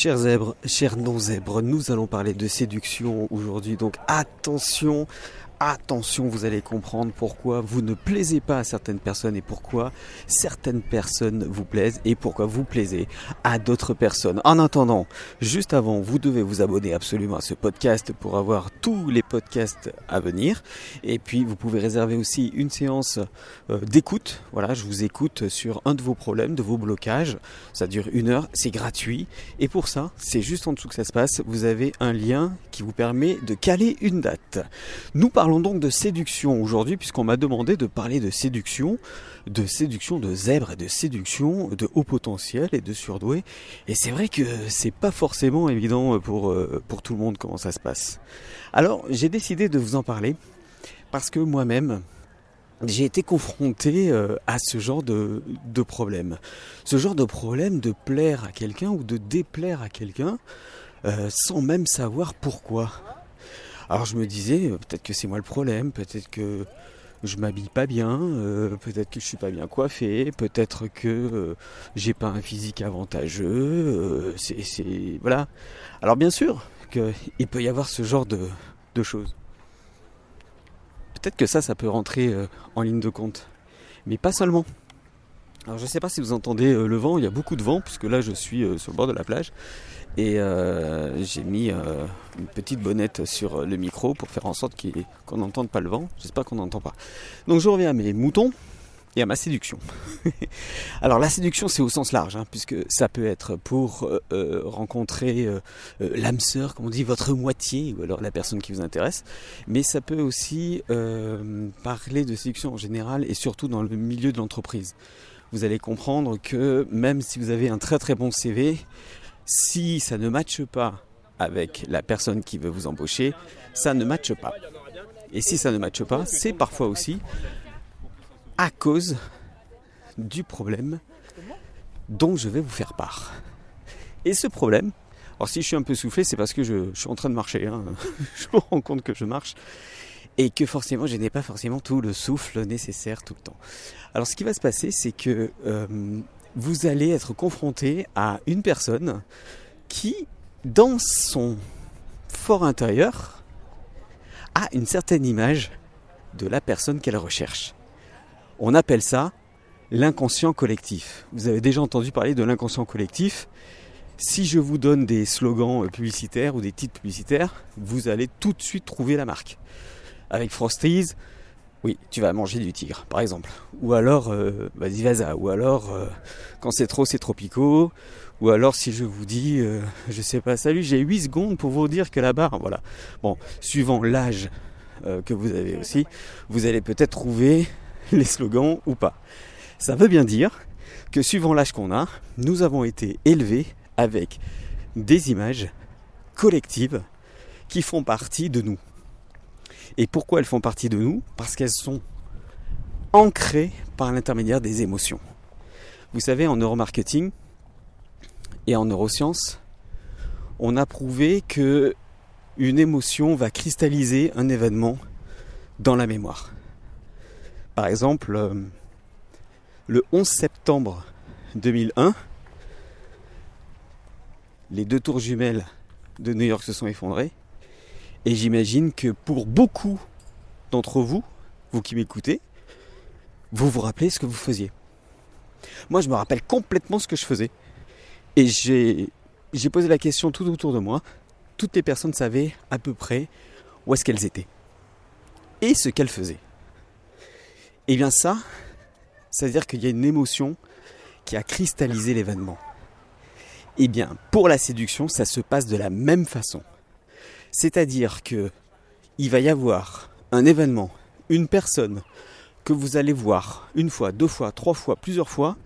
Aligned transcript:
Chers 0.00 0.18
zèbres, 0.18 0.54
chers 0.64 0.96
non-zèbres, 0.96 1.60
nous 1.60 1.90
allons 1.90 2.06
parler 2.06 2.32
de 2.32 2.46
séduction 2.46 3.26
aujourd'hui. 3.32 3.76
Donc 3.76 3.96
attention 4.06 5.08
attention, 5.60 6.28
vous 6.28 6.44
allez 6.44 6.62
comprendre 6.62 7.12
pourquoi 7.14 7.60
vous 7.60 7.82
ne 7.82 7.94
plaisez 7.94 8.40
pas 8.40 8.58
à 8.58 8.64
certaines 8.64 8.98
personnes 8.98 9.36
et 9.36 9.42
pourquoi 9.42 9.92
certaines 10.26 10.82
personnes 10.82 11.44
vous 11.44 11.64
plaisent 11.64 12.00
et 12.04 12.14
pourquoi 12.14 12.46
vous 12.46 12.64
plaisez 12.64 13.08
à 13.44 13.58
d'autres 13.58 13.94
personnes. 13.94 14.40
En 14.44 14.58
attendant, 14.58 15.06
juste 15.40 15.74
avant, 15.74 16.00
vous 16.00 16.18
devez 16.18 16.42
vous 16.42 16.62
abonner 16.62 16.94
absolument 16.94 17.36
à 17.36 17.40
ce 17.40 17.54
podcast 17.54 18.12
pour 18.12 18.36
avoir 18.36 18.70
tous 18.70 19.10
les 19.10 19.22
podcasts 19.22 19.92
à 20.08 20.20
venir. 20.20 20.62
Et 21.02 21.18
puis, 21.18 21.44
vous 21.44 21.56
pouvez 21.56 21.80
réserver 21.80 22.16
aussi 22.16 22.48
une 22.54 22.70
séance 22.70 23.18
euh, 23.70 23.80
d'écoute. 23.80 24.42
Voilà, 24.52 24.74
je 24.74 24.84
vous 24.84 25.04
écoute 25.04 25.48
sur 25.48 25.82
un 25.84 25.94
de 25.94 26.02
vos 26.02 26.14
problèmes, 26.14 26.54
de 26.54 26.62
vos 26.62 26.78
blocages. 26.78 27.38
Ça 27.72 27.86
dure 27.86 28.08
une 28.12 28.28
heure, 28.28 28.48
c'est 28.52 28.70
gratuit. 28.70 29.26
Et 29.58 29.68
pour 29.68 29.88
ça, 29.88 30.10
c'est 30.16 30.42
juste 30.42 30.68
en 30.68 30.72
dessous 30.72 30.88
que 30.88 30.94
ça 30.94 31.04
se 31.04 31.12
passe. 31.12 31.42
Vous 31.46 31.64
avez 31.64 31.92
un 32.00 32.12
lien 32.12 32.52
qui 32.70 32.82
vous 32.82 32.92
permet 32.92 33.38
de 33.42 33.54
caler 33.54 33.96
une 34.00 34.20
date. 34.20 34.60
Nous 35.14 35.30
parlons 35.30 35.47
parlons 35.48 35.60
donc 35.60 35.80
de 35.80 35.88
séduction 35.88 36.60
aujourd'hui, 36.60 36.98
puisqu'on 36.98 37.24
m'a 37.24 37.38
demandé 37.38 37.78
de 37.78 37.86
parler 37.86 38.20
de 38.20 38.28
séduction, 38.28 38.98
de 39.46 39.64
séduction 39.64 40.18
de 40.18 40.34
zèbre 40.34 40.72
et 40.72 40.76
de 40.76 40.88
séduction 40.88 41.68
de 41.68 41.88
haut 41.94 42.04
potentiel 42.04 42.68
et 42.72 42.82
de 42.82 42.92
surdoué. 42.92 43.44
Et 43.86 43.94
c'est 43.94 44.10
vrai 44.10 44.28
que 44.28 44.42
c'est 44.68 44.90
pas 44.90 45.10
forcément 45.10 45.70
évident 45.70 46.20
pour, 46.20 46.50
euh, 46.50 46.82
pour 46.86 47.00
tout 47.00 47.14
le 47.14 47.20
monde 47.20 47.38
comment 47.38 47.56
ça 47.56 47.72
se 47.72 47.80
passe. 47.80 48.20
Alors 48.74 49.06
j'ai 49.08 49.30
décidé 49.30 49.70
de 49.70 49.78
vous 49.78 49.96
en 49.96 50.02
parler 50.02 50.36
parce 51.12 51.30
que 51.30 51.40
moi-même, 51.40 52.02
j'ai 52.84 53.06
été 53.06 53.22
confronté 53.22 54.10
euh, 54.10 54.36
à 54.46 54.58
ce 54.58 54.76
genre 54.76 55.02
de, 55.02 55.42
de 55.64 55.82
problème. 55.82 56.36
Ce 56.84 56.98
genre 56.98 57.14
de 57.14 57.24
problème 57.24 57.80
de 57.80 57.94
plaire 58.04 58.44
à 58.44 58.52
quelqu'un 58.52 58.90
ou 58.90 59.02
de 59.02 59.16
déplaire 59.16 59.80
à 59.80 59.88
quelqu'un 59.88 60.36
euh, 61.06 61.30
sans 61.32 61.62
même 61.62 61.86
savoir 61.86 62.34
pourquoi. 62.34 62.90
Alors 63.90 64.04
je 64.04 64.16
me 64.16 64.26
disais, 64.26 64.70
euh, 64.70 64.76
peut-être 64.76 65.02
que 65.02 65.14
c'est 65.14 65.26
moi 65.26 65.38
le 65.38 65.42
problème, 65.42 65.92
peut-être 65.92 66.28
que 66.28 66.66
je 67.24 67.36
m'habille 67.38 67.70
pas 67.70 67.86
bien, 67.86 68.20
euh, 68.20 68.76
peut-être 68.76 69.10
que 69.10 69.18
je 69.18 69.24
suis 69.24 69.38
pas 69.38 69.50
bien 69.50 69.66
coiffé, 69.66 70.30
peut-être 70.36 70.88
que 70.88 71.08
euh, 71.08 71.54
j'ai 71.96 72.12
pas 72.12 72.28
un 72.28 72.42
physique 72.42 72.82
avantageux, 72.82 74.34
c'est 74.36 75.18
voilà. 75.22 75.48
Alors 76.02 76.16
bien 76.16 76.30
sûr 76.30 76.68
qu'il 76.90 77.46
peut 77.48 77.62
y 77.62 77.68
avoir 77.68 77.88
ce 77.88 78.02
genre 78.02 78.26
de, 78.26 78.40
de 78.94 79.02
choses. 79.02 79.34
Peut-être 81.14 81.36
que 81.36 81.46
ça, 81.46 81.62
ça 81.62 81.74
peut 81.74 81.88
rentrer 81.88 82.32
en 82.76 82.82
ligne 82.82 83.00
de 83.00 83.08
compte, 83.08 83.48
mais 84.06 84.18
pas 84.18 84.32
seulement. 84.32 84.64
Alors 85.66 85.78
je 85.78 85.84
ne 85.84 85.88
sais 85.88 85.98
pas 85.98 86.08
si 86.08 86.20
vous 86.20 86.32
entendez 86.32 86.72
le 86.72 86.96
vent, 86.96 87.18
il 87.18 87.24
y 87.24 87.26
a 87.26 87.30
beaucoup 87.30 87.56
de 87.56 87.62
vent 87.62 87.80
puisque 87.80 88.04
là 88.04 88.20
je 88.20 88.32
suis 88.32 88.64
sur 88.78 88.92
le 88.92 88.96
bord 88.96 89.06
de 89.06 89.12
la 89.12 89.24
plage 89.24 89.52
et 90.16 90.40
euh, 90.40 91.22
j'ai 91.22 91.44
mis 91.44 91.70
euh, 91.70 92.06
une 92.38 92.46
petite 92.46 92.80
bonnette 92.80 93.24
sur 93.24 93.64
le 93.64 93.76
micro 93.76 94.14
pour 94.14 94.28
faire 94.28 94.46
en 94.46 94.54
sorte 94.54 94.74
qu'on 95.26 95.36
n'entende 95.36 95.68
pas 95.68 95.80
le 95.80 95.88
vent. 95.88 96.08
J'espère 96.18 96.44
qu'on 96.44 96.56
n'entend 96.56 96.80
pas. 96.80 96.94
Donc 97.46 97.60
je 97.60 97.68
reviens 97.68 97.90
à 97.90 97.92
mes 97.92 98.12
moutons 98.12 98.52
et 99.16 99.22
à 99.22 99.26
ma 99.26 99.36
séduction. 99.36 99.78
Alors 101.02 101.18
la 101.18 101.28
séduction 101.28 101.68
c'est 101.68 101.82
au 101.82 101.88
sens 101.88 102.12
large, 102.12 102.36
hein, 102.36 102.44
puisque 102.50 102.74
ça 102.88 103.08
peut 103.08 103.26
être 103.26 103.56
pour 103.56 104.10
euh, 104.32 104.62
rencontrer 104.64 105.48
l'âme 106.00 106.40
sœur, 106.40 106.74
comme 106.74 106.86
on 106.86 106.90
dit, 106.90 107.04
votre 107.04 107.32
moitié, 107.32 107.94
ou 107.98 108.02
alors 108.02 108.20
la 108.20 108.30
personne 108.30 108.60
qui 108.60 108.72
vous 108.72 108.80
intéresse, 108.80 109.24
mais 109.66 109.82
ça 109.82 110.00
peut 110.00 110.20
aussi 110.20 110.82
parler 111.84 112.24
de 112.24 112.34
séduction 112.34 112.74
en 112.74 112.76
général 112.76 113.24
et 113.24 113.34
surtout 113.34 113.68
dans 113.68 113.82
le 113.82 113.96
milieu 113.96 114.32
de 114.32 114.38
l'entreprise. 114.38 114.94
Vous 115.52 115.64
allez 115.64 115.78
comprendre 115.78 116.36
que 116.42 116.86
même 116.90 117.22
si 117.22 117.38
vous 117.38 117.48
avez 117.48 117.70
un 117.70 117.78
très 117.78 117.98
très 117.98 118.14
bon 118.14 118.30
CV, 118.30 118.76
si 119.48 119.98
ça 119.98 120.18
ne 120.18 120.28
matche 120.28 120.62
pas 120.64 121.02
avec 121.38 121.86
la 121.88 122.02
personne 122.02 122.44
qui 122.44 122.58
veut 122.58 122.68
vous 122.68 122.86
embaucher, 122.86 123.32
ça 123.72 123.94
ne 123.94 124.04
matche 124.04 124.34
pas. 124.34 124.52
Et 125.32 125.40
si 125.40 125.56
ça 125.56 125.72
ne 125.72 125.78
matche 125.78 126.04
pas, 126.04 126.26
c'est 126.26 126.52
parfois 126.52 126.86
aussi 126.86 127.18
à 128.58 128.70
cause 128.70 129.16
du 130.18 130.44
problème 130.44 131.00
dont 132.10 132.36
je 132.36 132.48
vais 132.50 132.60
vous 132.60 132.68
faire 132.68 132.92
part. 132.92 133.32
Et 134.26 134.34
ce 134.34 134.48
problème, 134.48 134.92
alors 135.38 135.48
si 135.48 135.62
je 135.62 135.66
suis 135.66 135.76
un 135.76 135.82
peu 135.82 135.94
soufflé, 135.94 136.24
c'est 136.24 136.36
parce 136.36 136.52
que 136.52 136.62
je, 136.62 136.92
suis 136.92 137.08
en 137.08 137.14
train 137.14 137.30
de 137.30 137.34
marcher. 137.34 137.66
Hein. 137.66 137.84
je 138.36 138.48
me 138.52 138.58
rends 138.58 138.82
compte 138.82 139.02
que 139.02 139.14
je 139.14 139.24
marche 139.24 139.54
et 140.36 140.50
que 140.50 140.66
forcément 140.66 141.06
je 141.06 141.16
n'ai 141.16 141.30
pas 141.30 141.42
forcément 141.42 141.80
tout 141.80 142.02
le 142.02 142.12
souffle 142.12 142.66
nécessaire 142.66 143.22
tout 143.22 143.34
le 143.34 143.42
temps. 143.42 143.56
Alors 144.12 144.26
ce 144.26 144.36
qui 144.36 144.44
va 144.44 144.52
se 144.52 144.60
passer, 144.60 144.90
c'est 144.90 145.12
que 145.12 145.52
euh, 145.64 145.86
vous 146.56 146.86
allez 146.86 147.10
être 147.10 147.32
confronté 147.32 148.06
à 148.14 148.40
une 148.46 148.62
personne 148.62 149.22
qui, 149.88 150.26
dans 150.64 150.98
son 150.98 151.56
fort 152.28 152.64
intérieur, 152.64 153.42
a 154.54 154.68
une 154.72 154.86
certaine 154.86 155.24
image 155.24 155.70
de 156.34 156.46
la 156.46 156.60
personne 156.60 157.00
qu'elle 157.00 157.16
recherche. 157.16 157.74
On 158.58 158.74
appelle 158.74 159.02
ça 159.02 159.32
l'inconscient 159.90 160.52
collectif. 160.52 161.26
Vous 161.32 161.48
avez 161.48 161.60
déjà 161.60 161.80
entendu 161.80 162.12
parler 162.12 162.34
de 162.34 162.42
l'inconscient 162.42 162.84
collectif. 162.84 163.48
Si 164.16 164.44
je 164.44 164.58
vous 164.58 164.78
donne 164.78 165.06
des 165.06 165.24
slogans 165.24 165.88
publicitaires 165.88 166.56
ou 166.56 166.60
des 166.60 166.72
titres 166.72 166.94
publicitaires, 166.94 167.64
vous 167.76 168.08
allez 168.08 168.28
tout 168.40 168.52
de 168.52 168.62
suite 168.62 168.84
trouver 168.84 169.16
la 169.16 169.24
marque. 169.24 169.58
Avec 170.28 170.50
Frosties, 170.50 171.14
oui, 171.84 171.96
tu 172.10 172.20
vas 172.20 172.32
manger 172.32 172.58
du 172.58 172.72
tigre, 172.72 173.06
par 173.08 173.20
exemple. 173.20 173.50
Ou 173.82 173.92
alors, 173.94 174.32
euh, 174.32 174.68
vas-y, 174.74 175.02
vas 175.02 175.36
Ou 175.36 175.48
alors, 175.48 175.94
euh, 175.94 176.06
quand 176.60 176.72
c'est 176.72 176.88
trop, 176.88 177.04
c'est 177.04 177.18
tropico. 177.18 177.92
Ou 178.40 178.50
alors, 178.50 178.74
si 178.74 178.92
je 178.92 179.04
vous 179.04 179.24
dis, 179.24 179.60
euh, 179.60 179.80
je 180.08 180.20
sais 180.20 180.40
pas, 180.40 180.56
salut, 180.56 180.82
j'ai 180.82 180.98
8 180.98 181.22
secondes 181.22 181.58
pour 181.58 181.70
vous 181.70 181.86
dire 181.86 182.10
que 182.10 182.18
la 182.18 182.32
barre, 182.32 182.58
voilà. 182.58 182.80
Bon, 183.22 183.36
suivant 183.60 184.02
l'âge 184.02 184.50
que 185.24 185.32
vous 185.32 185.52
avez 185.52 185.76
aussi, 185.76 186.06
vous 186.48 186.66
allez 186.66 186.80
peut-être 186.80 187.10
trouver 187.10 187.68
les 188.12 188.24
slogans 188.24 188.80
ou 188.84 188.96
pas. 188.96 189.14
Ça 189.78 189.94
veut 189.94 190.08
bien 190.08 190.24
dire 190.24 190.58
que 191.12 191.22
suivant 191.22 191.54
l'âge 191.54 191.70
qu'on 191.70 191.92
a, 191.92 192.08
nous 192.36 192.62
avons 192.62 192.82
été 192.82 193.20
élevés 193.24 193.66
avec 193.96 194.40
des 194.96 195.30
images 195.30 195.68
collectives 196.34 197.00
qui 197.68 197.82
font 197.82 198.02
partie 198.02 198.50
de 198.50 198.60
nous. 198.60 198.78
Et 200.00 200.06
pourquoi 200.06 200.38
elles 200.38 200.46
font 200.46 200.60
partie 200.60 200.88
de 200.88 200.96
nous 200.96 201.22
Parce 201.36 201.56
qu'elles 201.56 201.70
sont 201.70 202.00
ancrées 203.12 203.72
par 203.96 204.12
l'intermédiaire 204.12 204.60
des 204.60 204.80
émotions. 204.80 205.18
Vous 206.14 206.20
savez, 206.20 206.46
en 206.46 206.56
neuromarketing 206.56 207.32
et 208.68 208.76
en 208.76 208.84
neurosciences, 208.84 209.60
on 210.60 210.76
a 210.76 210.86
prouvé 210.86 211.42
que 211.46 211.96
une 212.58 212.78
émotion 212.78 213.34
va 213.34 213.50
cristalliser 213.50 214.32
un 214.36 214.48
événement 214.48 214.98
dans 215.80 215.96
la 215.96 216.06
mémoire. 216.06 216.52
Par 217.74 217.86
exemple, 217.86 218.36
euh, 218.36 218.54
le 219.88 220.04
11 220.12 220.28
septembre 220.28 221.04
2001, 221.56 222.14
les 224.70 224.84
deux 224.84 225.00
tours 225.00 225.18
jumelles 225.18 225.66
de 226.20 226.34
New 226.34 226.44
York 226.46 226.62
se 226.62 226.72
sont 226.72 226.86
effondrées 226.86 227.32
et 228.24 228.34
j'imagine 228.34 228.92
que 228.92 229.08
pour 229.08 229.46
beaucoup 229.46 230.00
d'entre 230.70 231.00
vous, 231.00 231.22
vous 231.72 231.82
qui 231.82 231.94
m'écoutez, 231.94 232.40
vous 233.52 233.70
vous 233.70 233.80
rappelez 233.80 234.10
ce 234.10 234.18
que 234.18 234.26
vous 234.26 234.32
faisiez. 234.32 234.70
Moi, 235.90 236.00
je 236.00 236.08
me 236.08 236.14
rappelle 236.14 236.42
complètement 236.42 236.98
ce 236.98 237.08
que 237.08 237.16
je 237.16 237.24
faisais. 237.24 237.50
Et 238.36 238.46
j'ai, 238.46 239.08
posé 239.72 239.88
la 239.88 239.98
question 239.98 240.30
tout 240.30 240.46
autour 240.48 240.72
de 240.72 240.78
moi. 240.78 241.02
Toutes 241.56 241.74
les 241.74 241.82
personnes 241.82 242.12
savaient 242.12 242.54
à 242.70 242.78
peu 242.78 242.94
près 242.94 243.28
où 243.86 243.94
est-ce 243.94 244.04
qu'elles 244.04 244.24
étaient. 244.24 244.46
Et 245.60 245.74
ce 245.74 245.88
qu'elles 245.88 246.08
faisaient. 246.08 246.38
Et 247.88 247.94
eh 247.94 247.96
bien 247.96 248.10
ça, 248.10 248.36
ça 249.30 249.46
veut 249.46 249.52
dire 249.52 249.66
qu'il 249.66 249.82
y 249.82 249.86
a 249.86 249.90
une 249.90 250.04
émotion 250.04 250.56
qui 251.24 251.36
a 251.36 251.42
cristallisé 251.42 252.12
l'événement. 252.12 252.58
Et 253.78 253.84
eh 253.84 253.88
bien, 253.88 254.16
pour 254.30 254.48
la 254.48 254.58
séduction, 254.58 255.08
ça 255.08 255.24
se 255.24 255.40
passe 255.40 255.66
de 255.66 255.76
la 255.76 255.88
même 255.88 256.26
façon. 256.26 256.62
C'est-à-dire 257.50 258.22
que 258.22 258.50
il 259.18 259.30
va 259.30 259.40
y 259.40 259.48
avoir 259.48 260.10
un 260.30 260.44
événement, 260.44 260.90
une 261.28 261.48
personne 261.48 262.02
que 262.64 262.72
vous 262.72 262.96
allez 262.96 263.12
voir 263.12 263.68
une 263.74 263.90
fois, 263.90 264.12
deux 264.12 264.28
fois, 264.28 264.52
trois 264.52 264.74
fois, 264.74 264.96
plusieurs 264.96 265.28
fois, 265.28 265.56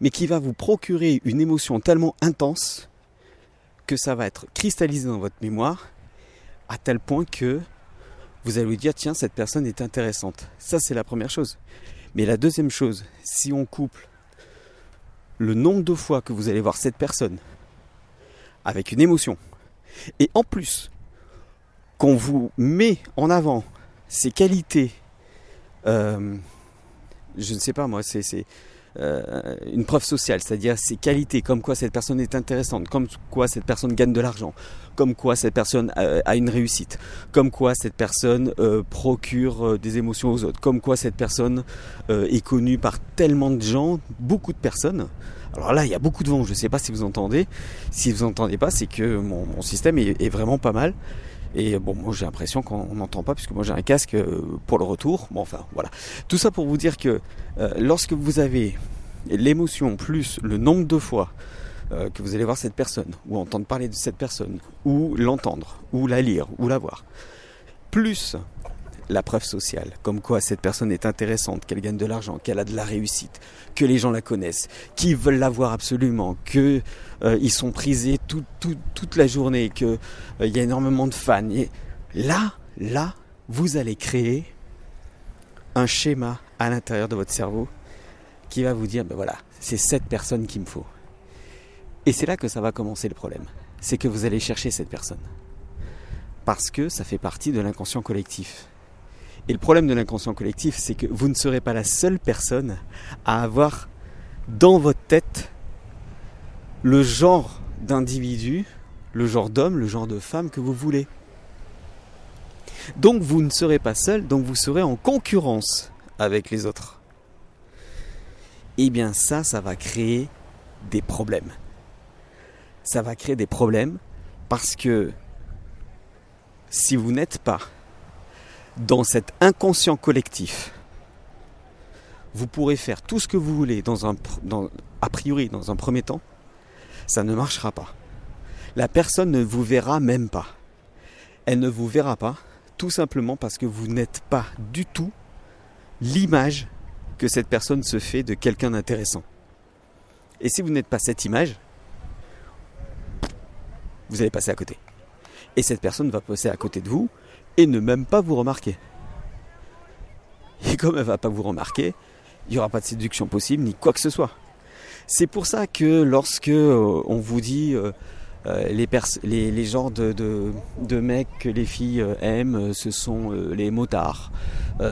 mais 0.00 0.10
qui 0.10 0.26
va 0.26 0.38
vous 0.38 0.52
procurer 0.52 1.20
une 1.24 1.40
émotion 1.40 1.80
tellement 1.80 2.14
intense 2.20 2.88
que 3.86 3.96
ça 3.96 4.14
va 4.14 4.26
être 4.26 4.46
cristallisé 4.54 5.08
dans 5.08 5.18
votre 5.18 5.36
mémoire 5.40 5.88
à 6.68 6.78
tel 6.78 7.00
point 7.00 7.24
que 7.24 7.60
vous 8.44 8.58
allez 8.58 8.66
vous 8.66 8.76
dire 8.76 8.94
tiens 8.94 9.14
cette 9.14 9.32
personne 9.32 9.66
est 9.66 9.80
intéressante. 9.80 10.48
Ça 10.58 10.78
c'est 10.80 10.94
la 10.94 11.04
première 11.04 11.30
chose. 11.30 11.58
Mais 12.14 12.26
la 12.26 12.36
deuxième 12.36 12.70
chose, 12.70 13.04
si 13.22 13.52
on 13.52 13.64
couple 13.64 14.08
le 15.38 15.54
nombre 15.54 15.82
de 15.82 15.94
fois 15.94 16.20
que 16.20 16.32
vous 16.32 16.48
allez 16.48 16.60
voir 16.60 16.76
cette 16.76 16.96
personne 16.96 17.38
avec 18.64 18.92
une 18.92 19.00
émotion, 19.00 19.36
et 20.18 20.30
en 20.34 20.44
plus 20.44 20.90
qu'on 22.02 22.16
vous 22.16 22.50
met 22.58 22.98
en 23.16 23.30
avant 23.30 23.62
ces 24.08 24.32
qualités, 24.32 24.90
euh, 25.86 26.34
je 27.38 27.54
ne 27.54 27.60
sais 27.60 27.72
pas 27.72 27.86
moi, 27.86 28.02
c'est 28.02 28.44
euh, 28.98 29.54
une 29.72 29.84
preuve 29.84 30.02
sociale, 30.02 30.40
c'est-à-dire 30.42 30.76
ses 30.80 30.96
qualités, 30.96 31.42
comme 31.42 31.62
quoi 31.62 31.76
cette 31.76 31.92
personne 31.92 32.20
est 32.20 32.34
intéressante, 32.34 32.88
comme 32.88 33.06
quoi 33.30 33.46
cette 33.46 33.64
personne 33.64 33.92
gagne 33.92 34.12
de 34.12 34.20
l'argent, 34.20 34.52
comme 34.96 35.14
quoi 35.14 35.36
cette 35.36 35.54
personne 35.54 35.92
a 35.94 36.34
une 36.34 36.50
réussite, 36.50 36.98
comme 37.30 37.52
quoi 37.52 37.76
cette 37.76 37.94
personne 37.94 38.52
procure 38.90 39.78
des 39.78 39.96
émotions 39.96 40.32
aux 40.32 40.42
autres, 40.42 40.58
comme 40.58 40.80
quoi 40.80 40.96
cette 40.96 41.14
personne 41.14 41.62
est 42.08 42.44
connue 42.44 42.78
par 42.78 42.98
tellement 42.98 43.52
de 43.52 43.62
gens, 43.62 44.00
beaucoup 44.18 44.52
de 44.52 44.58
personnes. 44.58 45.06
Alors 45.54 45.72
là, 45.72 45.84
il 45.84 45.90
y 45.90 45.94
a 45.94 45.98
beaucoup 45.98 46.24
de 46.24 46.30
vent, 46.30 46.44
je 46.44 46.50
ne 46.50 46.54
sais 46.54 46.68
pas 46.68 46.78
si 46.78 46.92
vous 46.92 47.02
entendez. 47.02 47.46
Si 47.90 48.10
vous 48.10 48.22
entendez 48.22 48.56
pas, 48.56 48.70
c'est 48.70 48.86
que 48.86 49.18
mon, 49.18 49.60
système 49.60 49.98
est, 49.98 50.28
vraiment 50.30 50.58
pas 50.58 50.72
mal. 50.72 50.94
Et 51.54 51.78
bon, 51.78 51.94
moi 51.94 52.14
j'ai 52.14 52.24
l'impression 52.24 52.62
qu'on 52.62 52.94
n'entend 52.94 53.22
pas 53.22 53.34
puisque 53.34 53.50
moi 53.50 53.62
j'ai 53.62 53.72
un 53.72 53.82
casque 53.82 54.14
euh, 54.14 54.42
pour 54.66 54.78
le 54.78 54.84
retour. 54.84 55.28
Bon, 55.30 55.40
enfin 55.40 55.66
voilà. 55.72 55.90
Tout 56.28 56.38
ça 56.38 56.50
pour 56.50 56.66
vous 56.66 56.76
dire 56.76 56.96
que 56.96 57.20
euh, 57.58 57.74
lorsque 57.78 58.12
vous 58.12 58.38
avez 58.38 58.78
l'émotion 59.28 59.96
plus 59.96 60.40
le 60.42 60.56
nombre 60.56 60.86
de 60.86 60.98
fois 60.98 61.32
euh, 61.92 62.08
que 62.10 62.22
vous 62.22 62.34
allez 62.34 62.44
voir 62.44 62.56
cette 62.56 62.74
personne, 62.74 63.12
ou 63.26 63.38
entendre 63.38 63.66
parler 63.66 63.88
de 63.88 63.94
cette 63.94 64.16
personne, 64.16 64.58
ou 64.84 65.14
l'entendre, 65.16 65.78
ou 65.92 66.06
la 66.06 66.22
lire, 66.22 66.46
ou 66.58 66.68
la 66.68 66.78
voir, 66.78 67.04
plus 67.90 68.36
la 69.12 69.22
preuve 69.22 69.44
sociale, 69.44 69.92
comme 70.02 70.20
quoi 70.20 70.40
cette 70.40 70.60
personne 70.60 70.90
est 70.92 71.06
intéressante, 71.06 71.66
qu'elle 71.66 71.80
gagne 71.80 71.96
de 71.96 72.06
l'argent, 72.06 72.38
qu'elle 72.38 72.58
a 72.58 72.64
de 72.64 72.74
la 72.74 72.84
réussite, 72.84 73.40
que 73.74 73.84
les 73.84 73.98
gens 73.98 74.10
la 74.10 74.22
connaissent, 74.22 74.68
qu'ils 74.96 75.16
veulent 75.16 75.38
la 75.38 75.48
voir 75.48 75.72
absolument, 75.72 76.36
qu'ils 76.44 76.82
euh, 77.22 77.48
sont 77.48 77.72
prisés 77.72 78.18
toute 78.26 79.16
la 79.16 79.26
journée, 79.26 79.70
qu'il 79.70 79.98
euh, 80.40 80.46
y 80.46 80.58
a 80.58 80.62
énormément 80.62 81.06
de 81.06 81.14
fans. 81.14 81.48
Là, 82.14 82.54
là, 82.78 83.14
vous 83.48 83.76
allez 83.76 83.96
créer 83.96 84.46
un 85.74 85.86
schéma 85.86 86.40
à 86.58 86.70
l'intérieur 86.70 87.08
de 87.08 87.16
votre 87.16 87.32
cerveau 87.32 87.68
qui 88.48 88.62
va 88.62 88.74
vous 88.74 88.86
dire, 88.86 89.04
ben 89.04 89.14
voilà, 89.14 89.36
c'est 89.60 89.76
cette 89.76 90.04
personne 90.04 90.46
qu'il 90.46 90.60
me 90.60 90.66
faut. 90.66 90.84
Et 92.04 92.12
c'est 92.12 92.26
là 92.26 92.36
que 92.36 92.48
ça 92.48 92.60
va 92.60 92.72
commencer 92.72 93.08
le 93.08 93.14
problème. 93.14 93.44
C'est 93.80 93.96
que 93.96 94.08
vous 94.08 94.24
allez 94.24 94.40
chercher 94.40 94.70
cette 94.70 94.88
personne. 94.88 95.20
Parce 96.44 96.70
que 96.70 96.88
ça 96.88 97.04
fait 97.04 97.18
partie 97.18 97.52
de 97.52 97.60
l'inconscient 97.60 98.02
collectif. 98.02 98.66
Et 99.48 99.52
le 99.52 99.58
problème 99.58 99.86
de 99.86 99.94
l'inconscient 99.94 100.34
collectif, 100.34 100.76
c'est 100.76 100.94
que 100.94 101.06
vous 101.06 101.28
ne 101.28 101.34
serez 101.34 101.60
pas 101.60 101.72
la 101.72 101.84
seule 101.84 102.18
personne 102.18 102.78
à 103.24 103.42
avoir 103.42 103.88
dans 104.48 104.78
votre 104.78 105.00
tête 105.00 105.50
le 106.82 107.02
genre 107.02 107.60
d'individu, 107.80 108.64
le 109.12 109.26
genre 109.26 109.50
d'homme, 109.50 109.78
le 109.78 109.86
genre 109.86 110.06
de 110.06 110.18
femme 110.18 110.50
que 110.50 110.60
vous 110.60 110.72
voulez. 110.72 111.06
Donc 112.96 113.22
vous 113.22 113.42
ne 113.42 113.50
serez 113.50 113.78
pas 113.78 113.94
seul, 113.94 114.26
donc 114.26 114.44
vous 114.44 114.54
serez 114.54 114.82
en 114.82 114.96
concurrence 114.96 115.92
avec 116.18 116.50
les 116.50 116.66
autres. 116.66 117.00
Et 118.78 118.86
eh 118.86 118.90
bien 118.90 119.12
ça, 119.12 119.44
ça 119.44 119.60
va 119.60 119.76
créer 119.76 120.28
des 120.90 121.02
problèmes. 121.02 121.50
Ça 122.84 123.02
va 123.02 123.14
créer 123.16 123.36
des 123.36 123.46
problèmes 123.46 123.98
parce 124.48 124.76
que 124.76 125.12
si 126.70 126.96
vous 126.96 127.12
n'êtes 127.12 127.38
pas 127.38 127.60
dans 128.76 129.04
cet 129.04 129.32
inconscient 129.40 129.96
collectif, 129.96 130.72
vous 132.34 132.46
pourrez 132.46 132.76
faire 132.76 133.02
tout 133.02 133.20
ce 133.20 133.28
que 133.28 133.36
vous 133.36 133.54
voulez 133.54 133.82
a 135.00 135.08
priori 135.10 135.48
dans 135.48 135.70
un 135.70 135.76
premier 135.76 136.02
temps, 136.02 136.20
ça 137.06 137.22
ne 137.22 137.34
marchera 137.34 137.72
pas. 137.72 137.94
La 138.76 138.88
personne 138.88 139.30
ne 139.30 139.42
vous 139.42 139.62
verra 139.62 140.00
même 140.00 140.30
pas. 140.30 140.46
Elle 141.44 141.58
ne 141.58 141.68
vous 141.68 141.88
verra 141.88 142.16
pas 142.16 142.36
tout 142.78 142.90
simplement 142.90 143.36
parce 143.36 143.58
que 143.58 143.66
vous 143.66 143.86
n'êtes 143.86 144.22
pas 144.30 144.46
du 144.72 144.86
tout 144.86 145.12
l'image 146.00 146.68
que 147.18 147.28
cette 147.28 147.48
personne 147.48 147.82
se 147.82 147.98
fait 147.98 148.22
de 148.22 148.34
quelqu'un 148.34 148.70
d'intéressant. 148.70 149.22
Et 150.40 150.48
si 150.48 150.62
vous 150.62 150.70
n'êtes 150.70 150.86
pas 150.86 150.98
cette 150.98 151.24
image, 151.24 151.56
vous 154.08 154.20
allez 154.20 154.30
passer 154.30 154.50
à 154.50 154.54
côté. 154.54 154.78
Et 155.54 155.62
cette 155.62 155.80
personne 155.80 156.10
va 156.10 156.20
passer 156.20 156.48
à 156.48 156.56
côté 156.56 156.80
de 156.80 156.88
vous 156.88 157.08
et 157.56 157.66
ne 157.66 157.80
même 157.80 158.06
pas 158.06 158.20
vous 158.20 158.36
remarquer. 158.36 158.76
Et 160.70 160.76
comme 160.76 160.96
elle 160.96 161.04
va 161.04 161.18
pas 161.18 161.28
vous 161.28 161.42
remarquer, 161.42 161.94
il 162.48 162.52
n'y 162.52 162.58
aura 162.58 162.68
pas 162.68 162.80
de 162.80 162.84
séduction 162.84 163.26
possible 163.26 163.64
ni 163.64 163.74
quoi 163.74 163.92
que 163.92 164.00
ce 164.00 164.10
soit. 164.10 164.30
C'est 165.06 165.26
pour 165.26 165.46
ça 165.46 165.66
que 165.66 166.02
lorsque 166.02 166.48
euh, 166.48 167.02
on 167.06 167.16
vous 167.16 167.40
dit 167.40 167.74
euh, 168.46 168.66
euh, 168.68 168.86
les, 169.22 169.50
les, 169.50 169.64
genres 169.64 169.90
de, 169.90 170.12
de, 170.12 171.00
mecs 171.00 171.28
que 171.38 171.48
les 171.48 171.64
filles 171.64 172.04
aiment, 172.20 172.72
ce 172.72 172.90
sont 172.90 173.30
les 173.30 173.70
motards, 173.70 174.32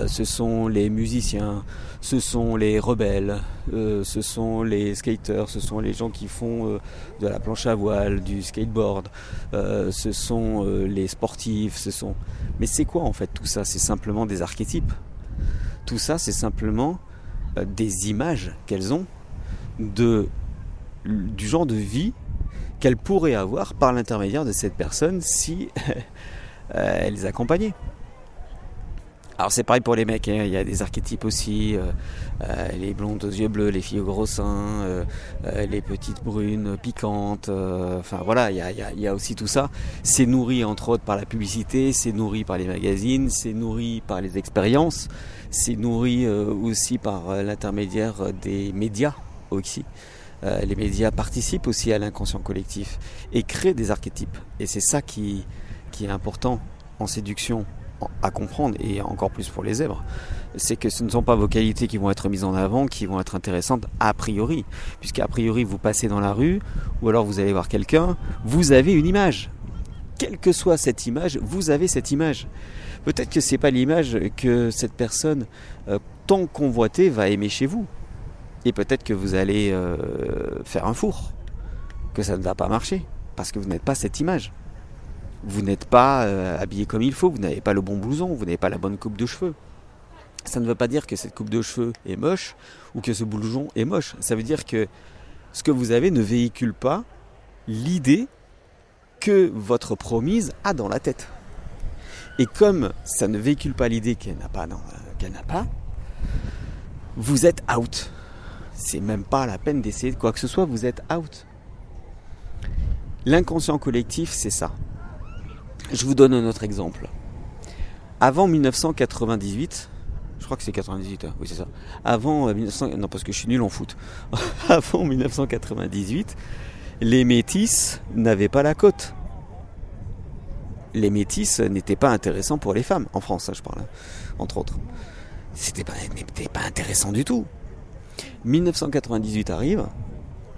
ce 0.06 0.25
sont 0.25 0.69
les 0.69 0.88
musiciens, 0.91 1.64
ce 2.00 2.20
sont 2.20 2.56
les 2.56 2.79
rebelles, 2.79 3.38
ce 3.73 4.23
sont 4.23 4.62
les 4.62 4.94
skaters, 4.94 5.49
ce 5.49 5.58
sont 5.58 5.81
les 5.81 5.93
gens 5.93 6.11
qui 6.11 6.29
font 6.29 6.79
de 7.20 7.26
la 7.26 7.41
planche 7.41 7.67
à 7.67 7.75
voile, 7.75 8.20
du 8.20 8.43
skateboard, 8.43 9.08
ce 9.53 10.12
sont 10.12 10.64
les 10.64 11.08
sportifs, 11.08 11.76
ce 11.76 11.91
sont 11.91 12.14
mais 12.61 12.67
c'est 12.67 12.85
quoi 12.85 13.03
en 13.03 13.12
fait 13.14 13.29
tout 13.32 13.46
ça? 13.46 13.64
C'est 13.64 13.79
simplement 13.79 14.26
des 14.26 14.43
archétypes. 14.43 14.93
Tout 15.87 15.99
ça, 15.99 16.19
c'est 16.19 16.31
simplement 16.31 17.00
euh, 17.56 17.64
des 17.64 18.11
images 18.11 18.55
qu'elles 18.67 18.93
ont 18.93 19.06
de, 19.79 20.29
du 21.06 21.49
genre 21.49 21.64
de 21.64 21.75
vie 21.75 22.12
qu'elles 22.81 22.97
pourraient 22.97 23.35
avoir 23.35 23.75
par 23.75 23.93
l'intermédiaire 23.93 24.44
de 24.44 24.53
cette 24.53 24.75
personne 24.75 25.21
si 25.21 25.69
euh, 26.75 26.99
elles 27.03 27.15
les 27.15 27.27
accompagnaient. 27.27 27.75
Alors 29.38 29.53
c'est 29.53 29.62
pareil 29.62 29.81
pour 29.81 29.94
les 29.94 30.05
mecs, 30.05 30.29
hein. 30.29 30.43
il 30.44 30.50
y 30.50 30.56
a 30.59 30.65
des 30.65 30.82
archétypes 30.82 31.25
aussi, 31.25 31.75
euh, 31.75 31.93
euh, 32.44 32.69
les 32.79 32.93
blondes 32.93 33.25
aux 33.25 33.31
yeux 33.31 33.49
bleus, 33.49 33.71
les 33.71 33.81
filles 33.81 34.00
aux 34.00 34.05
gros 34.05 34.27
seins, 34.27 35.06
les 35.71 35.81
petites 35.81 36.23
brunes 36.23 36.77
piquantes, 36.77 37.49
enfin 37.49 38.21
voilà, 38.23 38.50
il 38.50 38.59
y, 38.99 39.06
a, 39.06 39.15
aussi 39.15 39.35
tout 39.37 39.47
ça. 39.47 39.71
C'est 40.03 40.27
nourri 40.27 40.62
entre 40.62 40.91
autres 40.91 41.05
par 41.05 41.17
la 41.17 41.25
publicité, 41.25 41.94
c'est 41.94 42.12
nourri 42.12 42.44
par 42.44 42.59
les 42.59 42.67
magazines, 42.67 43.31
c'est 43.31 43.55
nourri 43.55 44.03
par 44.06 44.21
les 44.21 44.37
expériences, 44.37 45.09
c'est 45.50 45.77
nourri 45.77 46.29
aussi 46.29 46.99
par 46.99 47.43
l'intermédiaire 47.43 48.35
des 48.43 48.73
médias 48.75 49.15
aussi. 49.50 49.87
Les 50.42 50.75
médias 50.75 51.10
participent 51.10 51.66
aussi 51.66 51.92
à 51.92 51.98
l'inconscient 51.98 52.40
collectif 52.40 52.98
et 53.32 53.42
créent 53.42 53.75
des 53.75 53.90
archétypes. 53.90 54.38
Et 54.58 54.66
c'est 54.66 54.81
ça 54.81 55.02
qui, 55.02 55.44
est 56.00 56.08
important 56.08 56.60
en 56.98 57.06
séduction 57.06 57.66
à 58.22 58.31
comprendre, 58.31 58.76
et 58.81 59.02
encore 59.02 59.31
plus 59.31 59.50
pour 59.50 59.62
les 59.62 59.75
zèbres, 59.75 60.02
c'est 60.56 60.76
que 60.76 60.88
ce 60.88 61.04
ne 61.04 61.10
sont 61.10 61.22
pas 61.22 61.34
vos 61.34 61.48
qualités 61.48 61.87
qui 61.87 61.98
vont 61.98 62.10
être 62.10 62.28
mises 62.28 62.44
en 62.44 62.54
avant, 62.54 62.87
qui 62.87 63.06
vont 63.06 63.20
être 63.20 63.34
intéressantes 63.34 63.87
a 64.00 64.14
priori. 64.14 64.64
Puisqu'à 65.00 65.28
priori, 65.28 65.64
vous 65.64 65.78
passez 65.78 66.08
dans 66.08 66.20
la 66.20 66.32
rue, 66.32 66.60
ou 67.02 67.08
alors 67.08 67.25
vous 67.25 67.40
allez 67.40 67.52
voir 67.52 67.69
quelqu'un, 67.69 68.16
vous 68.44 68.72
avez 68.72 68.93
une 68.94 69.06
image. 69.06 69.50
Quelle 70.19 70.38
que 70.38 70.53
soit 70.53 70.76
cette 70.76 71.06
image, 71.06 71.38
vous 71.43 71.70
avez 71.70 71.88
cette 71.88 72.10
image. 72.10 72.46
Peut-être 73.05 73.31
que 73.31 73.41
c'est 73.41 73.58
pas 73.58 73.70
l'image 73.70 74.19
que 74.36 74.70
cette 74.70 74.93
personne, 74.93 75.46
euh, 75.88 75.98
tant 76.26 76.46
convoitée, 76.46 77.08
va 77.08 77.29
aimer 77.29 77.48
chez 77.48 77.67
vous. 77.67 77.86
Et 78.64 78.72
peut-être 78.72 79.05
que 79.05 79.14
vous 79.14 79.34
allez 79.34 79.70
euh, 79.72 80.62
faire 80.64 80.86
un 80.86 80.94
four, 80.94 81.32
que 82.14 82.22
ça 82.22 82.36
ne 82.36 82.43
va 82.43 82.55
pas 82.55 82.69
marcher, 82.69 83.05
parce 83.36 83.52
que 83.52 83.58
vous 83.58 83.69
n'êtes 83.69 83.82
pas 83.82 83.94
cette 83.94 84.20
image 84.20 84.52
vous 85.43 85.62
n'êtes 85.62 85.86
pas 85.86 86.24
euh, 86.24 86.58
habillé 86.58 86.86
comme 86.86 87.02
il 87.02 87.12
faut, 87.12 87.31
vous 87.31 87.38
n'avez 87.38 87.60
pas 87.60 87.72
le 87.72 87.81
bon 87.81 87.96
blouson, 87.96 88.26
vous 88.26 88.44
n'avez 88.44 88.56
pas 88.56 88.69
la 88.69 88.79
bonne 88.79 88.98
coupe 88.98 89.17
de 89.17 89.26
cheveux. 89.26 89.55
Ça 90.44 90.60
ne 90.60 90.67
veut 90.67 90.74
pas 90.74 90.88
dire 90.88 91.06
que 91.06 91.17
cette 91.17 91.34
coupe 91.34 91.50
de 91.50 91.62
cheveux 91.62 91.93
est 92.06 92.17
moche 92.17 92.56
ou 92.94 93.00
que 93.00 93.12
ce 93.12 93.24
blouson 93.24 93.69
est 93.76 93.84
moche. 93.84 94.14
Ça 94.20 94.34
veut 94.34 94.43
dire 94.43 94.64
que 94.64 94.86
ce 95.52 95.62
que 95.62 95.70
vous 95.70 95.90
avez 95.90 96.10
ne 96.10 96.20
véhicule 96.20 96.74
pas 96.74 97.05
l'idée 97.69 98.26
que 99.20 99.50
votre 99.55 99.94
promise 99.94 100.52
a 100.64 100.72
dans 100.72 100.88
la 100.88 100.98
tête. 100.98 101.29
Et 102.38 102.46
comme 102.46 102.93
ça 103.05 103.29
ne 103.29 103.38
véhicule 103.38 103.74
pas 103.74 103.88
l'idée 103.88 104.14
qu'elle 104.14 104.38
n'a 104.38 104.48
pas, 104.48 104.67
qu'elle 105.19 105.32
n'a 105.32 105.43
pas, 105.43 105.67
vous 107.17 107.44
êtes 107.44 107.62
out. 107.76 108.10
C'est 108.81 109.01
même 109.01 109.25
pas 109.25 109.44
la 109.44 109.58
peine 109.58 109.82
d'essayer 109.82 110.10
de 110.10 110.17
quoi 110.17 110.32
que 110.32 110.39
ce 110.39 110.49
soit, 110.49 110.65
vous 110.65 110.87
êtes 110.87 111.03
out. 111.15 111.44
L'inconscient 113.27 113.77
collectif, 113.77 114.31
c'est 114.31 114.49
ça. 114.49 114.72
Je 115.93 116.06
vous 116.06 116.15
donne 116.15 116.32
un 116.32 116.46
autre 116.49 116.65
exemple. 116.65 117.06
Avant 118.20 118.49
1998, 118.49 119.91
je 120.39 120.44
crois 120.46 120.56
que 120.56 120.63
c'est 120.63 120.72
98, 120.72 121.25
hein, 121.27 121.34
oui 121.39 121.46
c'est 121.46 121.56
ça. 121.56 121.69
Avant 122.05 122.46
1900, 122.53 122.87
euh, 122.93 122.96
non 122.96 123.08
parce 123.08 123.22
que 123.22 123.32
je 123.32 123.39
suis 123.39 123.49
nul 123.49 123.60
en 123.60 123.69
foot. 123.69 123.99
Avant 124.70 125.05
1998, 125.05 126.34
les 127.03 127.25
métis 127.25 128.01
n'avaient 128.15 128.49
pas 128.49 128.63
la 128.63 128.75
cote. 128.75 129.15
Les 130.94 131.10
métis 131.10 131.60
n'étaient 131.60 131.96
pas 131.96 132.10
intéressants 132.10 132.56
pour 132.56 132.72
les 132.72 132.82
femmes 132.82 133.06
en 133.13 133.20
France, 133.20 133.51
je 133.55 133.60
parle, 133.60 133.82
hein, 133.82 133.87
entre 134.39 134.56
autres. 134.56 134.79
C'était 135.53 135.84
pas, 135.84 135.93
pas 136.51 136.67
intéressant 136.67 137.13
du 137.13 137.27
tout. 137.27 137.44
1998 138.44 139.50
arrive, 139.50 139.86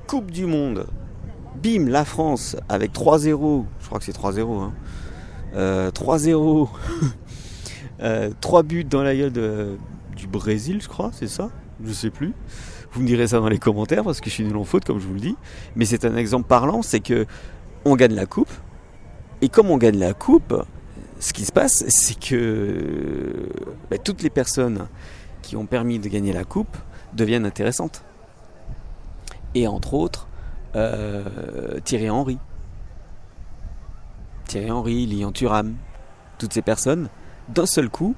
Coupe 0.06 0.30
du 0.30 0.46
Monde, 0.46 0.86
bim, 1.62 1.88
la 1.88 2.04
France 2.04 2.56
avec 2.68 2.92
3-0, 2.92 3.64
je 3.80 3.86
crois 3.86 3.98
que 3.98 4.04
c'est 4.04 4.16
3-0, 4.16 4.70
3-0. 5.54 6.68
Euh, 8.02 8.30
3 8.40 8.60
euh, 8.60 8.62
buts 8.62 8.84
dans 8.84 9.02
la 9.02 9.14
gueule 9.14 9.78
du 10.16 10.26
Brésil, 10.26 10.80
je 10.82 10.88
crois, 10.88 11.10
c'est 11.12 11.28
ça? 11.28 11.50
Je 11.84 11.92
sais 11.92 12.10
plus. 12.10 12.32
Vous 12.92 13.00
me 13.00 13.06
direz 13.06 13.26
ça 13.26 13.38
dans 13.38 13.48
les 13.48 13.58
commentaires 13.58 14.04
parce 14.04 14.20
que 14.20 14.28
je 14.28 14.34
suis 14.34 14.44
nul 14.44 14.56
en 14.56 14.64
faute, 14.64 14.84
comme 14.84 14.98
je 14.98 15.06
vous 15.06 15.14
le 15.14 15.20
dis. 15.20 15.36
Mais 15.76 15.84
c'est 15.84 16.04
un 16.04 16.16
exemple 16.16 16.46
parlant, 16.46 16.82
c'est 16.82 17.00
que 17.00 17.26
on 17.84 17.96
gagne 17.96 18.14
la 18.14 18.26
coupe. 18.26 18.52
Et 19.40 19.48
comme 19.48 19.70
on 19.70 19.78
gagne 19.78 19.98
la 19.98 20.14
coupe, 20.14 20.54
ce 21.18 21.32
qui 21.32 21.44
se 21.44 21.52
passe, 21.52 21.84
c'est 21.88 22.18
que 22.18 23.48
bah, 23.90 23.98
toutes 23.98 24.22
les 24.22 24.30
personnes 24.30 24.86
qui 25.40 25.56
ont 25.56 25.66
permis 25.66 25.98
de 25.98 26.08
gagner 26.08 26.32
la 26.32 26.44
coupe 26.44 26.76
deviennent 27.14 27.46
intéressantes. 27.46 28.04
Et 29.54 29.66
entre 29.66 29.94
autres, 29.94 30.28
euh, 30.76 31.80
Thierry 31.84 32.10
Henry. 32.10 32.38
Thierry 34.46 34.70
Henry, 34.70 35.06
Lian 35.06 35.32
Thuram, 35.32 35.74
toutes 36.38 36.52
ces 36.52 36.62
personnes, 36.62 37.08
d'un 37.48 37.66
seul 37.66 37.88
coup, 37.88 38.14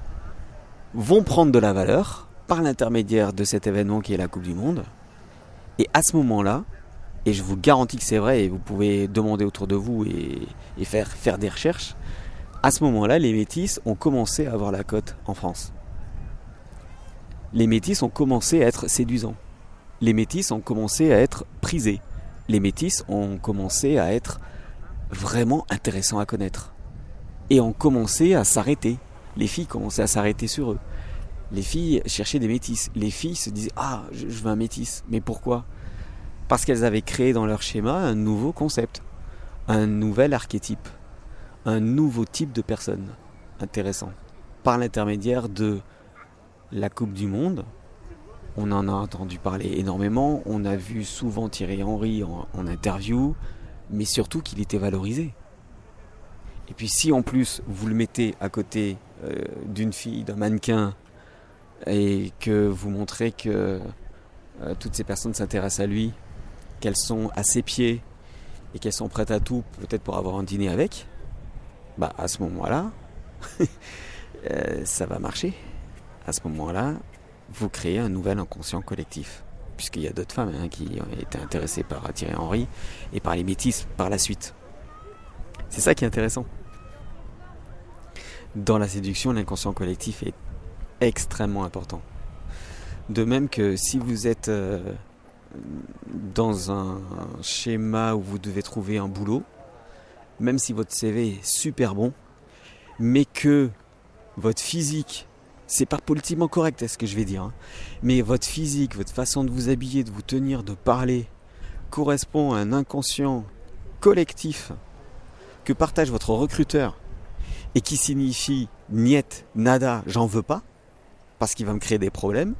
vont 0.93 1.23
prendre 1.23 1.51
de 1.51 1.59
la 1.59 1.73
valeur 1.73 2.27
par 2.47 2.61
l'intermédiaire 2.61 3.33
de 3.33 3.43
cet 3.43 3.67
événement 3.67 4.01
qui 4.01 4.13
est 4.13 4.17
la 4.17 4.27
Coupe 4.27 4.43
du 4.43 4.53
Monde. 4.53 4.83
Et 5.79 5.87
à 5.93 6.01
ce 6.01 6.15
moment-là, 6.17 6.63
et 7.25 7.33
je 7.33 7.43
vous 7.43 7.57
garantis 7.57 7.97
que 7.97 8.03
c'est 8.03 8.17
vrai, 8.17 8.43
et 8.43 8.49
vous 8.49 8.59
pouvez 8.59 9.07
demander 9.07 9.45
autour 9.45 9.67
de 9.67 9.75
vous 9.75 10.05
et, 10.05 10.85
faire, 10.85 11.07
faire 11.07 11.37
des 11.37 11.49
recherches, 11.49 11.95
à 12.63 12.71
ce 12.71 12.83
moment-là, 12.83 13.19
les 13.19 13.33
métis 13.33 13.81
ont 13.85 13.95
commencé 13.95 14.47
à 14.47 14.53
avoir 14.53 14.71
la 14.71 14.83
cote 14.83 15.15
en 15.25 15.33
France. 15.33 15.73
Les 17.55 17.67
métis 17.67 18.03
ont 18.03 18.09
commencé 18.09 18.61
à 18.61 18.67
être 18.67 18.89
séduisants. 18.89 19.37
Les 20.01 20.11
métis 20.11 20.51
ont 20.51 20.59
commencé 20.59 21.13
à 21.13 21.21
être 21.21 21.45
prisés. 21.61 22.01
Les 22.49 22.59
métis 22.59 23.05
ont 23.07 23.37
commencé 23.37 23.97
à 23.97 24.13
être 24.13 24.41
vraiment 25.09 25.65
intéressants 25.69 26.19
à 26.19 26.25
connaître. 26.25 26.73
Et 27.49 27.61
ont 27.61 27.71
commencé 27.71 28.33
à 28.33 28.43
s'arrêter. 28.43 28.97
Les 29.37 29.47
filles 29.47 29.67
commençaient 29.67 30.01
à 30.01 30.07
s'arrêter 30.07 30.47
sur 30.47 30.73
eux. 30.73 30.79
Les 31.53 31.61
filles 31.61 32.01
cherchaient 32.05 32.39
des 32.39 32.49
métis. 32.49 32.89
Les 32.93 33.09
filles 33.09 33.37
se 33.37 33.49
disaient 33.49 33.71
Ah, 33.77 34.03
je 34.11 34.27
veux 34.27 34.49
un 34.49 34.57
métis. 34.57 35.05
Mais 35.09 35.21
pourquoi? 35.21 35.63
Parce 36.49 36.65
qu'elles 36.65 36.83
avaient 36.83 37.01
créé 37.01 37.31
dans 37.31 37.45
leur 37.45 37.61
schéma 37.61 37.93
un 37.93 38.15
nouveau 38.15 38.51
concept, 38.51 39.01
un 39.69 39.87
nouvel 39.87 40.33
archétype, 40.33 40.89
un 41.65 41.79
nouveau 41.79 42.25
type 42.25 42.51
de 42.51 42.61
personne 42.61 43.07
intéressant. 43.61 44.11
Par 44.63 44.77
l'intermédiaire 44.77 45.47
de 45.47 45.79
la 46.71 46.89
Coupe 46.89 47.13
du 47.13 47.27
Monde, 47.27 47.65
on 48.57 48.71
en 48.71 48.87
a 48.87 48.91
entendu 48.91 49.37
parler 49.37 49.73
énormément, 49.77 50.41
on 50.45 50.65
a 50.65 50.75
vu 50.75 51.03
souvent 51.03 51.49
Thierry 51.49 51.83
Henry 51.83 52.23
en, 52.23 52.67
interview, 52.67 53.35
mais 53.89 54.05
surtout 54.05 54.41
qu'il 54.41 54.61
était 54.61 54.77
valorisé. 54.77 55.33
Et 56.69 56.73
puis 56.73 56.87
si 56.87 57.11
en 57.11 57.21
plus 57.21 57.61
vous 57.67 57.87
le 57.87 57.95
mettez 57.95 58.35
à 58.39 58.49
côté 58.49 58.97
euh, 59.23 59.43
d'une 59.65 59.93
fille, 59.93 60.23
d'un 60.23 60.35
mannequin, 60.35 60.95
et 61.85 62.31
que 62.39 62.67
vous 62.67 62.89
montrez 62.89 63.31
que 63.31 63.79
euh, 64.61 64.75
toutes 64.79 64.95
ces 64.95 65.03
personnes 65.03 65.33
s'intéressent 65.33 65.83
à 65.83 65.87
lui, 65.87 66.13
qu'elles 66.79 66.97
sont 66.97 67.29
à 67.35 67.43
ses 67.43 67.61
pieds 67.61 68.01
et 68.73 68.79
qu'elles 68.79 68.93
sont 68.93 69.09
prêtes 69.09 69.31
à 69.31 69.39
tout, 69.39 69.63
peut-être 69.79 70.01
pour 70.01 70.17
avoir 70.17 70.35
un 70.35 70.43
dîner 70.43 70.69
avec, 70.69 71.07
bah 71.97 72.13
à 72.17 72.27
ce 72.27 72.41
moment-là, 72.43 72.91
euh, 74.49 74.81
ça 74.85 75.05
va 75.05 75.19
marcher. 75.19 75.53
À 76.27 76.31
ce 76.31 76.41
moment-là, 76.45 76.93
vous 77.53 77.69
créez 77.69 77.99
un 77.99 78.09
nouvel 78.09 78.39
inconscient 78.39 78.81
collectif. 78.81 79.43
Puisqu'il 79.77 80.03
y 80.03 80.07
a 80.07 80.11
d'autres 80.11 80.33
femmes 80.33 80.53
hein, 80.55 80.69
qui 80.69 80.87
ont 81.01 81.19
été 81.19 81.37
intéressées 81.37 81.83
par 81.83 82.11
Thierry 82.13 82.35
Henry 82.35 82.67
et 83.13 83.19
par 83.19 83.35
les 83.35 83.43
métis 83.43 83.87
par 83.97 84.09
la 84.09 84.17
suite. 84.17 84.55
C'est 85.69 85.81
ça 85.81 85.93
qui 85.93 86.05
est 86.05 86.07
intéressant. 86.07 86.45
Dans 88.55 88.77
la 88.77 88.87
séduction, 88.87 89.33
l'inconscient 89.33 89.73
collectif 89.73 90.23
est 90.23 90.33
extrêmement 91.01 91.65
important. 91.65 92.01
De 93.09 93.25
même 93.25 93.49
que 93.49 93.75
si 93.75 93.99
vous 93.99 94.27
êtes 94.27 94.47
euh, 94.47 94.93
dans 96.33 96.71
un 96.71 97.01
schéma 97.41 98.15
où 98.15 98.21
vous 98.21 98.39
devez 98.39 98.63
trouver 98.63 98.97
un 98.97 99.07
boulot, 99.09 99.43
même 100.39 100.57
si 100.57 100.73
votre 100.73 100.93
CV 100.93 101.29
est 101.29 101.45
super 101.45 101.95
bon, 101.95 102.13
mais 102.97 103.25
que 103.25 103.69
votre 104.37 104.61
physique, 104.61 105.27
c'est 105.67 105.85
pas 105.85 105.97
politiquement 105.97 106.47
correct, 106.47 106.81
est 106.81 106.87
ce 106.87 106.97
que 106.97 107.05
je 107.05 107.15
vais 107.15 107.25
dire, 107.25 107.43
hein, 107.43 107.53
mais 108.03 108.21
votre 108.21 108.47
physique, 108.47 108.95
votre 108.95 109.11
façon 109.11 109.43
de 109.43 109.51
vous 109.51 109.69
habiller, 109.69 110.03
de 110.03 110.11
vous 110.11 110.21
tenir, 110.21 110.63
de 110.63 110.73
parler, 110.73 111.27
correspond 111.89 112.53
à 112.53 112.59
un 112.59 112.73
inconscient 112.73 113.45
collectif 113.99 114.71
que 115.63 115.73
partage 115.73 116.11
votre 116.11 116.31
recruteur 116.31 116.97
et 117.73 117.81
qui 117.81 117.97
signifie 117.97 118.69
niet, 118.89 119.45
nada, 119.55 120.03
j'en 120.05 120.27
veux 120.27 120.43
pas, 120.43 120.61
parce 121.39 121.55
qu'il 121.55 121.65
va 121.65 121.73
me 121.73 121.79
créer 121.79 121.97
des 121.97 122.11
problèmes, 122.11 122.55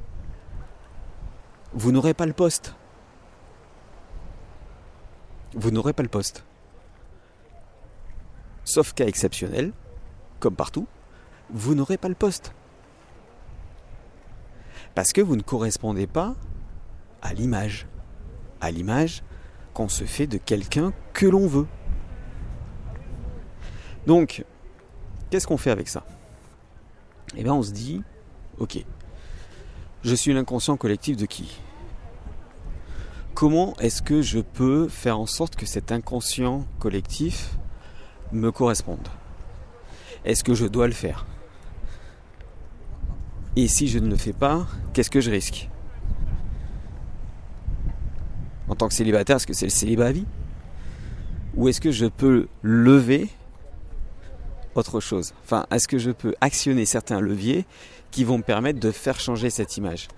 vous 1.72 1.92
n'aurez 1.92 2.14
pas 2.14 2.26
le 2.26 2.32
poste 2.32 2.74
vous 5.56 5.70
n'aurez 5.70 5.92
pas 5.92 6.02
le 6.02 6.08
poste. 6.08 6.44
Sauf 8.64 8.92
cas 8.92 9.06
exceptionnel, 9.06 9.72
comme 10.38 10.54
partout, 10.54 10.86
vous 11.50 11.74
n'aurez 11.74 11.96
pas 11.96 12.08
le 12.08 12.14
poste. 12.14 12.52
Parce 14.96 15.12
que 15.12 15.20
vous 15.20 15.36
ne 15.36 15.42
correspondez 15.42 16.06
pas 16.06 16.34
à 17.20 17.34
l'image. 17.34 17.86
À 18.62 18.70
l'image 18.70 19.22
qu'on 19.74 19.90
se 19.90 20.04
fait 20.04 20.26
de 20.26 20.38
quelqu'un 20.38 20.94
que 21.12 21.26
l'on 21.26 21.46
veut. 21.46 21.66
Donc, 24.06 24.46
qu'est-ce 25.28 25.46
qu'on 25.46 25.58
fait 25.58 25.70
avec 25.70 25.88
ça? 25.88 26.02
Eh 27.36 27.42
bien, 27.42 27.52
on 27.52 27.62
se 27.62 27.72
dit, 27.72 28.02
ok, 28.56 28.82
je 30.02 30.14
suis 30.14 30.32
l'inconscient 30.32 30.78
collectif 30.78 31.18
de 31.18 31.26
qui? 31.26 31.60
Comment 33.34 33.74
est-ce 33.80 34.00
que 34.00 34.22
je 34.22 34.38
peux 34.38 34.88
faire 34.88 35.20
en 35.20 35.26
sorte 35.26 35.56
que 35.56 35.66
cet 35.66 35.92
inconscient 35.92 36.64
collectif 36.78 37.58
me 38.32 38.50
corresponde? 38.50 39.08
Est-ce 40.24 40.42
que 40.42 40.54
je 40.54 40.64
dois 40.64 40.86
le 40.86 40.94
faire? 40.94 41.26
Et 43.56 43.68
si 43.68 43.88
je 43.88 43.98
ne 43.98 44.08
le 44.08 44.16
fais 44.16 44.34
pas, 44.34 44.66
qu'est-ce 44.92 45.10
que 45.10 45.20
je 45.20 45.30
risque 45.30 45.70
En 48.68 48.74
tant 48.74 48.88
que 48.88 48.94
célibataire, 48.94 49.36
est-ce 49.36 49.46
que 49.46 49.54
c'est 49.54 49.66
le 49.66 49.70
célibat 49.70 50.06
à 50.06 50.12
vie 50.12 50.26
Ou 51.56 51.68
est-ce 51.68 51.80
que 51.80 51.90
je 51.90 52.06
peux 52.06 52.48
lever 52.62 53.28
autre 54.74 55.00
chose 55.00 55.32
Enfin, 55.44 55.66
est-ce 55.70 55.88
que 55.88 55.96
je 55.98 56.10
peux 56.10 56.34
actionner 56.42 56.84
certains 56.84 57.20
leviers 57.20 57.64
qui 58.10 58.24
vont 58.24 58.38
me 58.38 58.42
permettre 58.42 58.78
de 58.78 58.90
faire 58.90 59.18
changer 59.18 59.50
cette 59.50 59.76
image 59.76 60.08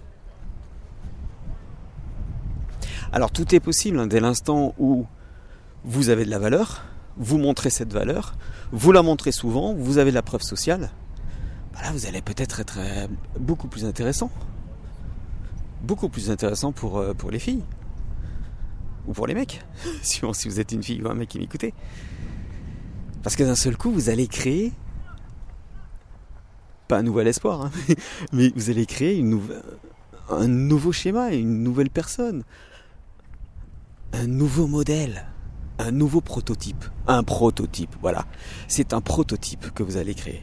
alors 3.10 3.30
tout 3.30 3.54
est 3.54 3.60
possible 3.60 3.98
hein, 3.98 4.06
dès 4.06 4.20
l'instant 4.20 4.74
où 4.78 5.06
vous 5.84 6.10
avez 6.10 6.26
de 6.26 6.30
la 6.30 6.38
valeur, 6.38 6.84
vous 7.16 7.38
montrez 7.38 7.70
cette 7.70 7.92
valeur, 7.92 8.34
vous 8.70 8.92
la 8.92 9.02
montrez 9.02 9.32
souvent, 9.32 9.74
vous 9.74 9.96
avez 9.96 10.10
de 10.10 10.14
la 10.14 10.22
preuve 10.22 10.42
sociale. 10.42 10.90
Vous 11.92 12.06
allez 12.06 12.20
peut-être 12.20 12.60
être, 12.60 12.78
euh, 12.78 13.06
beaucoup 13.38 13.68
plus 13.68 13.84
intéressant. 13.84 14.30
Beaucoup 15.82 16.08
plus 16.08 16.30
intéressant 16.30 16.72
pour, 16.72 16.98
euh, 16.98 17.14
les 17.30 17.38
filles. 17.38 17.64
Ou 19.06 19.12
pour 19.12 19.26
les 19.26 19.34
mecs. 19.34 19.64
si 20.02 20.20
vous 20.20 20.60
êtes 20.60 20.72
une 20.72 20.82
fille 20.82 21.02
ou 21.02 21.08
un 21.08 21.14
mec 21.14 21.28
qui 21.28 21.38
m'écoutez. 21.38 21.72
Parce 23.22 23.36
que 23.36 23.44
d'un 23.44 23.54
seul 23.54 23.76
coup, 23.76 23.90
vous 23.90 24.10
allez 24.10 24.26
créer 24.26 24.72
pas 26.88 26.98
un 26.98 27.02
nouvel 27.02 27.26
espoir, 27.28 27.66
hein, 27.66 27.70
mais 28.32 28.50
vous 28.56 28.70
allez 28.70 28.86
créer 28.86 29.18
une 29.18 29.38
un 30.30 30.48
nouveau 30.48 30.92
schéma, 30.92 31.32
une 31.32 31.62
nouvelle 31.62 31.90
personne, 31.90 32.44
un 34.12 34.26
nouveau 34.26 34.66
modèle, 34.66 35.26
un 35.78 35.90
nouveau 35.90 36.20
prototype. 36.20 36.84
Un 37.06 37.22
prototype, 37.22 37.94
voilà. 38.00 38.26
C'est 38.68 38.92
un 38.92 39.00
prototype 39.00 39.70
que 39.74 39.82
vous 39.82 39.96
allez 39.96 40.14
créer. 40.14 40.42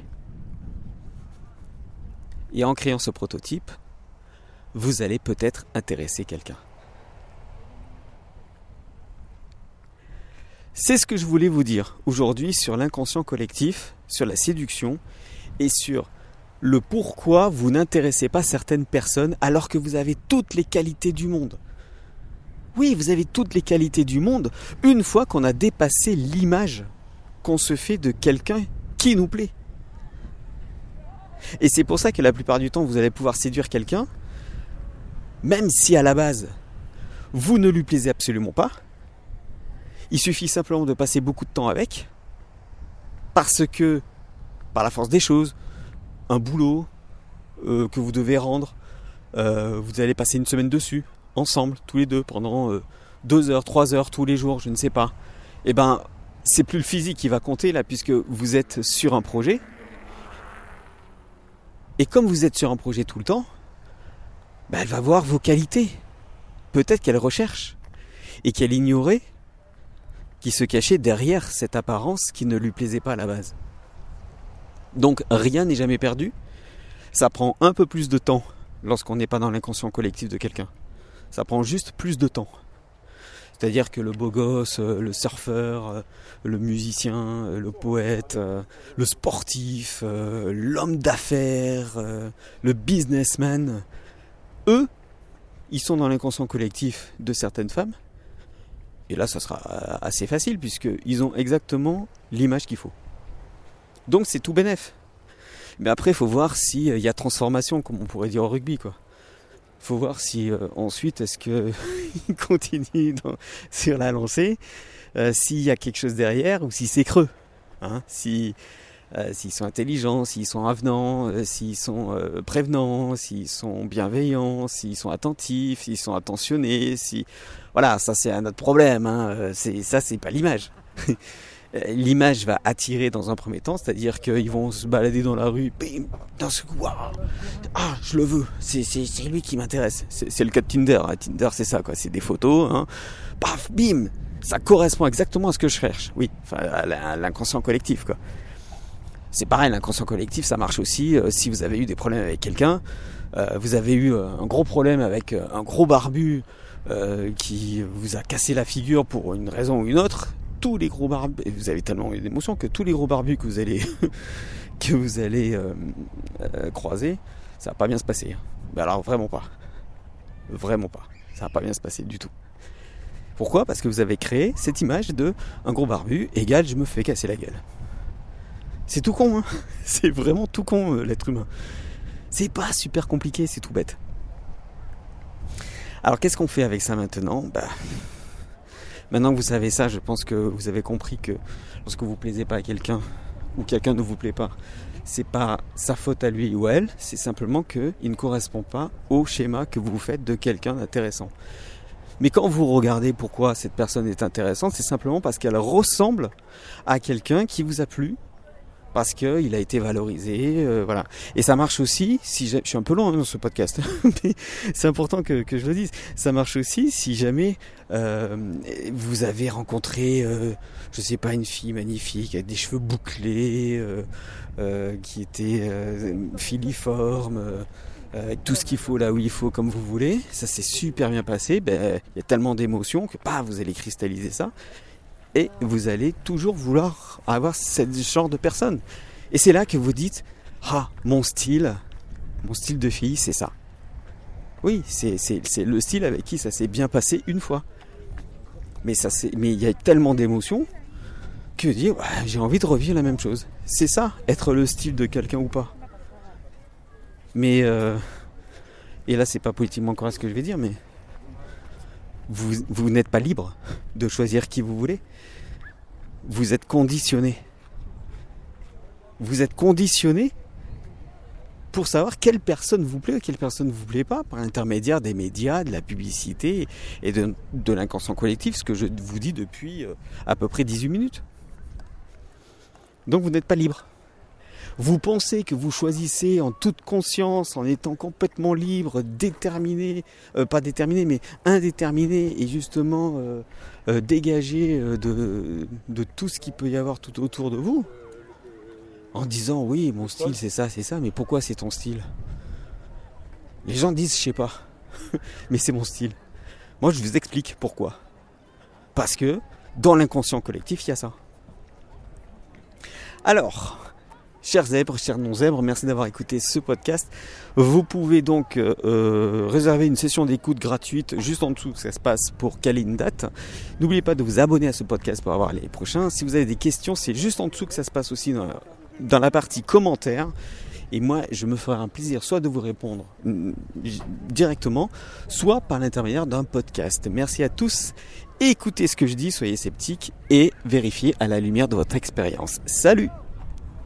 Et 2.56 2.64
en 2.64 2.74
créant 2.74 3.00
ce 3.00 3.12
prototype, 3.12 3.70
vous 4.74 5.02
allez 5.02 5.20
peut-être 5.20 5.66
intéresser 5.76 6.26
quelqu'un. 6.26 6.58
C'est 10.74 10.98
ce 10.98 11.06
que 11.06 11.18
je 11.18 11.26
voulais 11.26 11.50
vous 11.50 11.64
dire 11.64 11.98
aujourd'hui 12.06 12.54
sur 12.54 12.76
l'inconscient 12.76 13.24
collectif, 13.24 13.94
sur 14.08 14.26
la 14.26 14.36
séduction 14.36 15.00
et 15.60 15.70
sur 15.70 16.10
le 16.62 16.82
pourquoi 16.82 17.50
vous 17.50 17.72
n'intéressez 17.72 18.30
pas 18.30 18.42
certaines 18.42 18.86
personnes 18.86 19.36
alors 19.42 19.68
que 19.68 19.78
vous 19.78 19.96
avez 19.96 20.16
toutes 20.16 20.54
les 20.54 20.64
qualités 20.64 21.12
du 21.12 21.28
monde. 21.28 21.60
Oui, 22.78 22.96
vous 22.96 23.10
avez 23.10 23.26
toutes 23.26 23.54
les 23.54 23.62
qualités 23.62 24.06
du 24.06 24.20
monde 24.20 24.50
une 24.84 25.04
fois 25.04 25.26
qu'on 25.26 25.44
a 25.44 25.54
dépassé 25.54 26.16
l'image 26.16 26.86
qu'on 27.44 27.58
se 27.58 27.76
fait 27.76 27.98
de 27.98 28.12
quelqu'un 28.12 28.64
qui 28.98 29.16
nous 29.16 29.28
plaît. 29.28 29.52
Et 31.62 31.70
c'est 31.70 31.84
pour 31.84 32.00
ça 32.00 32.12
que 32.12 32.22
la 32.22 32.34
plupart 32.34 32.60
du 32.60 32.72
temps, 32.72 32.84
vous 32.84 32.98
allez 32.98 33.12
pouvoir 33.12 33.36
séduire 33.36 33.70
quelqu'un, 33.70 34.08
même 35.44 35.70
si 35.70 35.96
à 35.96 36.04
la 36.04 36.14
base, 36.14 36.48
vous 37.34 37.58
ne 37.58 37.70
lui 37.70 37.84
plaisez 37.84 38.10
absolument 38.10 38.52
pas. 38.52 38.72
Il 40.12 40.20
suffit 40.20 40.48
simplement 40.48 40.86
de 40.86 40.94
passer 40.94 41.22
beaucoup 41.22 41.46
de 41.46 41.50
temps 41.50 41.68
avec, 41.68 42.08
parce 43.34 43.66
que, 43.68 44.02
par 44.74 44.84
la 44.84 44.90
force 44.90 45.10
des 45.10 45.20
choses, 45.20 45.56
un 46.30 46.40
boulot 46.40 46.86
euh, 47.66 47.88
que 47.88 48.00
vous 48.00 48.12
devez 48.12 48.38
rendre, 48.38 48.76
euh, 49.36 49.80
vous 49.80 50.00
allez 50.00 50.14
passer 50.14 50.38
une 50.38 50.46
semaine 50.46 50.70
dessus, 50.70 51.04
ensemble, 51.36 51.78
tous 51.88 51.98
les 51.98 52.06
deux, 52.06 52.24
pendant 52.24 52.72
euh, 52.72 52.84
deux 53.24 53.50
heures, 53.50 53.64
trois 53.64 53.94
heures, 53.94 54.10
tous 54.10 54.26
les 54.26 54.38
jours, 54.38 54.60
je 54.60 54.70
ne 54.70 54.76
sais 54.76 54.90
pas, 54.90 55.12
eh 55.66 55.74
ben, 55.74 56.02
c'est 56.44 56.64
plus 56.64 56.78
le 56.78 56.84
physique 56.84 57.18
qui 57.18 57.28
va 57.28 57.40
compter 57.40 57.72
là, 57.72 57.84
puisque 57.84 58.12
vous 58.12 58.56
êtes 58.56 58.82
sur 58.84 59.14
un 59.14 59.22
projet. 59.22 59.60
Et 62.00 62.06
comme 62.06 62.26
vous 62.26 62.46
êtes 62.46 62.58
sur 62.58 62.72
un 62.72 62.78
projet 62.78 63.04
tout 63.04 63.20
le 63.20 63.26
temps, 63.26 63.46
ben, 64.70 64.80
elle 64.80 64.88
va 64.88 65.00
voir 65.00 65.24
vos 65.24 65.40
qualités. 65.40 65.90
Peut-être 66.72 67.02
qu'elle 67.02 67.18
recherche 67.18 67.78
et 68.44 68.52
qu'elle 68.52 68.74
ignorait 68.74 69.22
qui 70.42 70.52
se 70.52 70.64
cachait 70.64 70.98
derrière 70.98 71.50
cette 71.50 71.76
apparence 71.76 72.32
qui 72.32 72.46
ne 72.46 72.58
lui 72.58 72.72
plaisait 72.72 73.00
pas 73.00 73.14
à 73.14 73.16
la 73.16 73.26
base. 73.26 73.56
Donc 74.96 75.24
rien 75.32 75.66
n'est 75.66 75.76
jamais 75.76 75.98
perdu. 75.98 76.34
Ça 77.12 77.30
prend 77.30 77.56
un 77.62 77.74
peu 77.74 77.86
plus 77.86 78.10
de 78.10 78.18
temps 78.18 78.44
lorsqu'on 78.84 79.16
n'est 79.16 79.28
pas 79.28 79.40
dans 79.40 79.50
l'inconscient 79.50 79.90
collectif 79.90 80.30
de 80.30 80.38
quelqu'un. 80.38 80.68
Ça 81.32 81.46
prend 81.46 81.64
juste 81.64 81.94
plus 81.94 82.18
de 82.18 82.28
temps. 82.28 82.48
C'est-à-dire 83.58 83.90
que 83.90 84.02
le 84.02 84.12
beau 84.12 84.32
gosse, 84.32 84.80
euh, 84.80 85.00
le 85.00 85.14
surfeur, 85.14 85.88
euh, 85.88 86.02
le 86.44 86.58
musicien, 86.58 87.16
euh, 87.16 87.60
le 87.60 87.72
poète, 87.72 88.38
le 88.98 89.06
sportif, 89.06 90.04
l'homme 90.04 90.98
d'affaires, 90.98 91.98
le 92.62 92.74
businessman, 92.74 93.84
eux, 94.68 94.88
ils 95.72 95.80
sont 95.80 95.98
dans 95.98 96.08
l'inconscient 96.08 96.48
collectif 96.48 97.14
de 97.20 97.34
certaines 97.34 97.70
femmes. 97.70 97.94
Et 99.10 99.16
là, 99.16 99.28
ça 99.28 99.40
sera 99.40 99.58
assez 100.02 100.28
facile 100.28 100.60
puisqu'ils 100.60 101.24
ont 101.24 101.34
exactement 101.36 102.08
l'image 102.32 102.66
qu'il 102.66 102.78
faut. 102.78 102.92
Donc 104.08 104.26
c'est 104.26 104.40
tout 104.40 104.54
bénef. 104.54 104.94
Mais 105.80 105.90
après, 105.90 106.12
il 106.12 106.16
faut 106.16 106.28
voir 106.28 106.56
s'il 106.56 106.98
y 106.98 107.08
a 107.08 107.14
transformation, 107.14 107.82
comme 107.82 108.02
on 108.02 108.06
pourrait 108.06 108.30
dire 108.30 108.44
au 108.44 108.50
rugby. 108.50 108.78
quoi 108.78 108.96
faut 109.86 109.98
voir 109.98 110.20
si 110.20 110.52
euh, 110.52 110.68
ensuite 110.76 111.22
est-ce 111.22 111.38
que 111.38 111.72
il 112.30 112.36
continue 112.36 113.16
sur 113.70 113.98
la 113.98 114.12
lancée, 114.12 114.58
euh, 115.16 115.32
s'il 115.34 115.62
y 115.62 115.70
a 115.70 115.76
quelque 115.76 115.98
chose 115.98 116.16
derrière 116.16 116.64
ou 116.64 116.72
si 116.72 116.88
c'est 116.88 117.04
creux. 117.04 117.30
Hein, 117.82 118.02
si 118.08 118.56
euh, 119.16 119.30
s'ils 119.32 119.52
sont 119.52 119.66
intelligents, 119.66 120.26
s'ils 120.26 120.48
sont 120.48 120.66
avenants, 120.66 121.32
s'ils 121.44 121.76
sont 121.76 122.20
prévenants, 122.46 123.16
s'ils 123.16 123.48
sont 123.48 123.86
bienveillants, 123.86 124.68
s'ils 124.68 124.96
sont 124.96 125.12
attentifs, 125.12 125.84
s'ils 125.84 125.98
sont 125.98 126.16
attentionnés, 126.16 126.96
voilà, 127.74 128.00
ça 128.00 128.16
c'est 128.16 128.32
un 128.32 128.46
autre 128.46 128.58
problème. 128.58 129.06
Hein, 129.06 129.52
c'est 129.54 129.84
ça 129.84 130.02
c'est 130.02 130.18
pas 130.18 130.32
l'image. 130.32 130.72
Euh, 131.76 131.92
l'image 131.92 132.46
va 132.46 132.60
attirer 132.64 133.10
dans 133.10 133.30
un 133.30 133.36
premier 133.36 133.60
temps, 133.60 133.78
c'est-à-dire 133.78 134.20
qu'ils 134.20 134.50
vont 134.52 134.72
se 134.72 134.88
balader 134.88 135.24
dans 135.24 135.36
la 135.36 135.46
rue, 135.46 135.72
bim, 135.80 136.06
d'un 136.40 136.50
ce 136.50 136.64
coup, 136.64 136.86
ah, 136.86 137.96
je 138.02 138.18
le 138.18 138.24
veux, 138.24 138.46
c'est, 138.60 138.84
lui 139.24 139.42
qui 139.42 139.58
m'intéresse. 139.58 140.06
C'est, 140.10 140.44
le 140.44 140.52
cas 140.52 140.62
de 140.62 140.68
Tinder, 140.68 141.02
hein. 141.06 141.16
Tinder 141.20 141.50
c'est 141.52 141.64
ça, 141.64 141.82
quoi, 141.82 141.96
c'est 141.96 142.10
des 142.10 142.20
photos, 142.20 142.70
hein. 142.72 142.86
paf, 143.40 143.72
bim, 143.72 144.08
ça 144.42 144.60
correspond 144.60 145.08
exactement 145.08 145.50
à 145.50 145.52
ce 145.52 145.60
que 145.60 145.68
je 145.68 145.80
cherche, 145.80 146.12
oui, 146.16 146.30
enfin, 146.44 146.58
à 146.58 147.16
l'inconscient 147.18 147.62
collectif, 147.62 148.06
quoi. 148.06 148.16
C'est 149.32 149.48
pareil, 149.48 149.70
l'inconscient 149.70 150.06
collectif, 150.06 150.46
ça 150.46 150.56
marche 150.56 150.80
aussi 150.80 151.18
euh, 151.18 151.30
si 151.30 151.50
vous 151.50 151.64
avez 151.64 151.78
eu 151.78 151.86
des 151.86 151.96
problèmes 151.96 152.24
avec 152.24 152.40
quelqu'un, 152.40 152.82
euh, 153.36 153.58
vous 153.60 153.76
avez 153.76 153.94
eu 153.94 154.16
un 154.16 154.46
gros 154.46 154.64
problème 154.64 155.02
avec 155.02 155.34
un 155.34 155.64
gros 155.64 155.86
barbu 155.86 156.44
qui 157.36 157.82
vous 157.82 158.16
a 158.16 158.22
cassé 158.22 158.54
la 158.54 158.64
figure 158.64 159.08
pour 159.08 159.34
une 159.34 159.50
raison 159.50 159.82
ou 159.82 159.88
une 159.88 159.98
autre, 159.98 160.36
tous 160.66 160.78
les 160.78 160.88
gros 160.88 161.08
barbus, 161.08 161.44
vous 161.56 161.70
avez 161.70 161.84
tellement 161.84 162.12
eu 162.12 162.22
d'émotions 162.22 162.56
que 162.56 162.66
tous 162.66 162.84
les 162.84 162.92
gros 162.92 163.06
barbus 163.06 163.38
que 163.38 163.44
vous 163.44 163.60
allez, 163.60 163.84
que 164.80 164.96
vous 164.96 165.20
allez 165.20 165.54
euh, 165.54 165.76
euh, 166.42 166.72
croiser, 166.72 167.20
ça 167.60 167.70
va 167.70 167.76
pas 167.76 167.88
bien 167.88 168.00
se 168.00 168.04
passer. 168.04 168.34
Hein. 168.34 168.40
Mais 168.76 168.82
alors 168.82 169.04
vraiment 169.04 169.28
pas. 169.28 169.44
Vraiment 170.50 170.88
pas. 170.90 171.04
Ça 171.36 171.46
va 171.46 171.50
pas 171.50 171.62
bien 171.62 171.72
se 171.72 171.80
passer 171.80 172.02
du 172.02 172.18
tout. 172.18 172.32
Pourquoi? 173.36 173.66
Parce 173.66 173.80
que 173.80 173.88
vous 173.88 174.00
avez 174.00 174.18
créé 174.18 174.54
cette 174.56 174.82
image 174.82 175.10
de 175.10 175.36
un 175.66 175.72
gros 175.72 175.86
barbu 175.86 176.32
égale 176.34 176.66
je 176.66 176.76
me 176.76 176.86
fais 176.86 177.04
casser 177.04 177.28
la 177.28 177.36
gueule. 177.36 177.62
C'est 178.88 179.02
tout 179.02 179.14
con, 179.14 179.38
hein 179.38 179.44
C'est 179.84 180.10
vraiment 180.10 180.48
tout 180.48 180.64
con 180.64 180.96
euh, 180.96 181.04
l'être 181.04 181.30
humain. 181.30 181.46
C'est 182.32 182.50
pas 182.50 182.74
super 182.74 183.08
compliqué, 183.08 183.46
c'est 183.46 183.62
tout 183.62 183.72
bête. 183.72 184.00
Alors 186.02 186.20
qu'est-ce 186.20 186.38
qu'on 186.38 186.48
fait 186.48 186.64
avec 186.64 186.82
ça 186.82 186.96
maintenant? 186.96 187.44
Bah 187.54 187.68
Maintenant 189.12 189.32
que 189.32 189.36
vous 189.36 189.42
savez 189.42 189.70
ça, 189.70 189.88
je 189.88 190.00
pense 190.00 190.24
que 190.24 190.36
vous 190.36 190.68
avez 190.68 190.82
compris 190.82 191.18
que 191.18 191.34
lorsque 191.86 192.04
vous 192.04 192.16
plaisez 192.16 192.46
pas 192.46 192.56
à 192.56 192.62
quelqu'un 192.62 193.02
ou 193.58 193.64
quelqu'un 193.64 193.94
ne 193.94 194.02
vous 194.02 194.16
plaît 194.16 194.34
pas, 194.34 194.50
c'est 195.04 195.26
pas 195.26 195.60
sa 195.76 195.96
faute 195.96 196.24
à 196.24 196.30
lui 196.32 196.56
ou 196.56 196.66
à 196.68 196.74
elle, 196.74 196.90
c'est 196.98 197.16
simplement 197.16 197.64
qu'il 197.64 197.94
ne 198.04 198.16
correspond 198.16 198.64
pas 198.64 198.90
au 199.10 199.26
schéma 199.26 199.66
que 199.66 199.80
vous 199.80 200.00
faites 200.00 200.24
de 200.24 200.36
quelqu'un 200.36 200.74
d'intéressant. 200.74 201.30
Mais 202.20 202.30
quand 202.30 202.48
vous 202.48 202.66
regardez 202.68 203.14
pourquoi 203.14 203.56
cette 203.56 203.74
personne 203.74 204.08
est 204.08 204.24
intéressante, 204.24 204.74
c'est 204.74 204.84
simplement 204.84 205.22
parce 205.22 205.38
qu'elle 205.38 205.58
ressemble 205.58 206.30
à 206.86 207.00
quelqu'un 207.00 207.46
qui 207.46 207.62
vous 207.62 207.82
a 207.82 207.86
plu, 207.86 208.16
parce 208.96 209.14
qu'il 209.14 209.54
a 209.54 209.60
été 209.60 209.78
valorisé, 209.80 210.54
euh, 210.56 210.84
voilà. 210.86 211.04
Et 211.36 211.42
ça 211.42 211.58
marche 211.58 211.82
aussi, 211.82 212.18
si 212.24 212.48
je 212.48 212.60
suis 212.64 212.78
un 212.78 212.82
peu 212.82 212.94
long 212.94 213.10
hein, 213.10 213.12
dans 213.12 213.26
ce 213.26 213.38
podcast, 213.38 213.82
mais 214.24 214.34
c'est 214.74 214.88
important 214.88 215.22
que, 215.22 215.44
je 215.52 215.68
le 215.68 215.74
dise, 215.74 215.92
ça 216.16 216.32
marche 216.32 216.56
aussi 216.56 216.92
si 216.92 217.14
jamais 217.14 217.58
euh, 217.92 218.38
vous 218.94 219.26
avez 219.26 219.50
rencontré, 219.50 220.24
euh, 220.24 220.54
je 220.94 221.02
sais 221.02 221.18
pas, 221.18 221.34
une 221.34 221.44
fille 221.44 221.74
magnifique 221.74 222.36
avec 222.36 222.46
des 222.46 222.56
cheveux 222.56 222.80
bouclés, 222.80 223.84
qui 225.02 225.22
était 225.22 225.70
filiforme, 226.38 227.42
avec 228.14 228.46
tout 228.46 228.56
ce 228.56 228.64
qu'il 228.64 228.78
faut 228.78 228.98
là 228.98 229.12
où 229.12 229.18
il 229.18 229.30
faut, 229.30 229.52
comme 229.52 229.70
vous 229.70 229.84
voulez, 229.84 230.22
ça 230.32 230.48
s'est 230.48 230.62
super 230.62 231.10
bien 231.10 231.24
passé, 231.24 231.60
ben, 231.60 232.00
il 232.16 232.20
y 232.20 232.22
a 232.22 232.24
tellement 232.24 232.56
d'émotions 232.56 233.08
que 233.08 233.18
bah, 233.26 233.42
vous 233.46 233.60
allez 233.60 233.74
cristalliser 233.74 234.30
ça 234.30 234.52
et 235.36 235.52
vous 235.62 235.88
allez 235.90 236.14
toujours 236.24 236.56
vouloir 236.56 237.22
avoir 237.28 237.56
ce 237.56 237.86
genre 237.92 238.30
de 238.30 238.38
personne. 238.38 238.80
Et 239.32 239.38
c'est 239.38 239.52
là 239.52 239.66
que 239.66 239.78
vous 239.78 239.94
dites 239.94 240.24
Ah, 240.64 240.90
mon 241.04 241.22
style, 241.22 241.76
mon 242.48 242.54
style 242.54 242.80
de 242.80 242.90
fille, 242.90 243.18
c'est 243.18 243.34
ça. 243.34 243.52
Oui, 244.64 244.82
c'est 244.88 245.20
le 245.64 245.80
style 245.80 246.06
avec 246.06 246.24
qui 246.24 246.38
ça 246.38 246.50
s'est 246.50 246.68
bien 246.68 246.88
passé 246.88 247.22
une 247.28 247.40
fois. 247.40 247.64
Mais 248.84 248.94
il 248.96 249.62
y 249.62 249.68
a 249.68 249.74
tellement 249.74 250.16
d'émotions 250.16 250.66
que 251.58 251.68
dire 251.68 251.96
j'ai 252.26 252.40
envie 252.40 252.60
de 252.60 252.66
revivre 252.66 252.96
la 252.96 253.04
même 253.04 253.20
chose. 253.20 253.48
C'est 253.66 253.88
ça, 253.88 254.14
être 254.28 254.54
le 254.54 254.66
style 254.66 254.96
de 254.96 255.06
quelqu'un 255.06 255.38
ou 255.38 255.48
pas. 255.48 255.76
Mais 257.34 257.64
euh, 257.64 257.98
et 259.08 259.16
là 259.16 259.26
c'est 259.26 259.40
pas 259.40 259.54
politiquement 259.54 259.94
correct 259.96 260.16
ce 260.16 260.20
que 260.20 260.30
je 260.30 260.34
vais 260.34 260.42
dire, 260.42 260.58
mais 260.58 260.72
vous, 262.30 262.90
n'êtes 262.90 263.10
pas 263.10 263.20
libre 263.20 263.56
de 263.96 264.08
choisir 264.08 264.48
qui 264.48 264.62
vous 264.62 264.78
voulez. 264.78 265.00
Vous 266.28 266.54
êtes 266.54 266.66
conditionné. 266.66 267.38
Vous 269.20 269.42
êtes 269.42 269.54
conditionné 269.54 270.32
pour 271.72 271.88
savoir 271.88 272.20
quelle 272.20 272.40
personne 272.40 272.84
vous 272.84 273.00
plaît 273.00 273.16
ou 273.16 273.20
quelle 273.20 273.38
personne 273.38 273.68
ne 273.68 273.72
vous 273.72 273.86
plaît 273.86 274.04
pas 274.04 274.24
par 274.24 274.40
l'intermédiaire 274.40 275.02
des 275.02 275.14
médias, 275.14 275.64
de 275.64 275.72
la 275.72 275.82
publicité 275.82 276.68
et 277.04 277.12
de, 277.12 277.36
de 277.54 277.74
l'inconscient 277.74 278.16
collectif, 278.16 278.56
ce 278.56 278.64
que 278.64 278.74
je 278.74 278.88
vous 279.02 279.20
dis 279.20 279.34
depuis 279.34 279.84
euh, 279.84 279.94
à 280.26 280.36
peu 280.36 280.48
près 280.48 280.64
18 280.64 280.90
minutes. 280.90 281.24
Donc 283.08 283.24
vous 283.24 283.30
n'êtes 283.30 283.46
pas 283.46 283.56
libre 283.56 283.86
vous 284.78 285.00
pensez 285.00 285.44
que 285.44 285.56
vous 285.56 285.72
choisissez 285.72 286.42
en 286.42 286.52
toute 286.52 286.82
conscience, 286.82 287.58
en 287.58 287.66
étant 287.66 287.96
complètement 287.96 288.54
libre, 288.54 289.02
déterminé, 289.02 290.04
euh, 290.36 290.46
pas 290.46 290.62
déterminé, 290.62 291.06
mais 291.06 291.20
indéterminé 291.46 292.42
et 292.42 292.48
justement 292.48 293.16
euh, 293.18 293.42
euh, 293.88 294.02
dégagé 294.02 294.80
de, 294.80 295.68
de 295.90 296.04
tout 296.04 296.30
ce 296.30 296.40
qu'il 296.40 296.54
peut 296.54 296.70
y 296.70 296.78
avoir 296.78 297.00
tout 297.00 297.22
autour 297.22 297.52
de 297.52 297.58
vous, 297.58 297.86
en 299.14 299.26
disant 299.26 299.64
oui, 299.64 299.92
mon 299.92 300.08
style 300.08 300.36
c'est 300.36 300.50
ça, 300.50 300.70
c'est 300.70 300.84
ça, 300.84 301.00
mais 301.00 301.12
pourquoi 301.12 301.42
c'est 301.42 301.56
ton 301.56 301.70
style? 301.70 302.04
Les 303.66 303.76
gens 303.76 303.92
disent 303.92 304.16
je 304.16 304.22
sais 304.22 304.34
pas, 304.34 304.52
mais 305.50 305.58
c'est 305.58 305.72
mon 305.72 305.84
style. 305.84 306.12
Moi 306.82 306.92
je 306.92 307.02
vous 307.02 307.16
explique 307.16 307.56
pourquoi. 307.60 308.00
Parce 308.94 309.16
que 309.16 309.40
dans 309.78 309.96
l'inconscient 309.96 310.42
collectif, 310.42 310.86
il 310.86 310.90
y 310.90 310.94
a 310.94 310.96
ça. 310.96 311.14
Alors, 313.24 313.85
Chers 314.46 314.68
zèbres, 314.68 315.00
chers 315.00 315.18
non-zèbres, 315.18 315.64
merci 315.64 315.88
d'avoir 315.88 316.06
écouté 316.06 316.40
ce 316.40 316.60
podcast. 316.60 317.08
Vous 317.56 317.82
pouvez 317.82 318.22
donc 318.22 318.58
euh, 318.58 318.76
euh, 318.86 319.48
réserver 319.50 319.88
une 319.88 319.96
session 319.96 320.24
d'écoute 320.28 320.60
gratuite 320.60 321.20
juste 321.20 321.42
en 321.42 321.50
dessous, 321.50 321.74
ça 321.74 321.92
se 321.92 322.00
passe 322.00 322.30
pour 322.30 322.60
caler 322.60 322.82
une 322.82 322.96
date. 322.96 323.26
N'oubliez 323.80 324.04
pas 324.04 324.14
de 324.14 324.22
vous 324.22 324.40
abonner 324.40 324.68
à 324.68 324.74
ce 324.74 324.84
podcast 324.84 325.24
pour 325.24 325.34
avoir 325.34 325.52
les 325.52 325.68
prochains. 325.68 326.12
Si 326.12 326.24
vous 326.24 326.36
avez 326.36 326.46
des 326.46 326.58
questions, 326.58 326.94
c'est 326.94 327.16
juste 327.16 327.40
en 327.40 327.48
dessous 327.48 327.66
que 327.66 327.74
ça 327.74 327.84
se 327.84 327.90
passe 327.90 328.12
aussi 328.12 328.34
dans 328.34 328.46
la, 328.46 328.60
dans 329.00 329.18
la 329.18 329.32
partie 329.32 329.64
commentaires. 329.64 330.30
Et 330.92 331.00
moi, 331.00 331.24
je 331.32 331.48
me 331.48 331.56
ferai 331.56 331.78
un 331.78 331.88
plaisir 331.88 332.24
soit 332.24 332.40
de 332.40 332.48
vous 332.48 332.62
répondre 332.62 333.08
mm, 333.24 333.54
directement, 334.30 334.92
soit 335.28 335.60
par 335.60 335.80
l'intermédiaire 335.80 336.28
d'un 336.28 336.44
podcast. 336.44 337.10
Merci 337.12 337.42
à 337.42 337.50
tous. 337.50 337.96
Écoutez 338.40 338.86
ce 338.86 338.96
que 338.96 339.08
je 339.08 339.16
dis, 339.16 339.32
soyez 339.32 339.56
sceptiques 339.56 340.14
et 340.30 340.54
vérifiez 340.66 341.16
à 341.20 341.28
la 341.28 341.40
lumière 341.40 341.68
de 341.68 341.76
votre 341.76 341.96
expérience. 341.96 342.60
Salut 342.68 343.10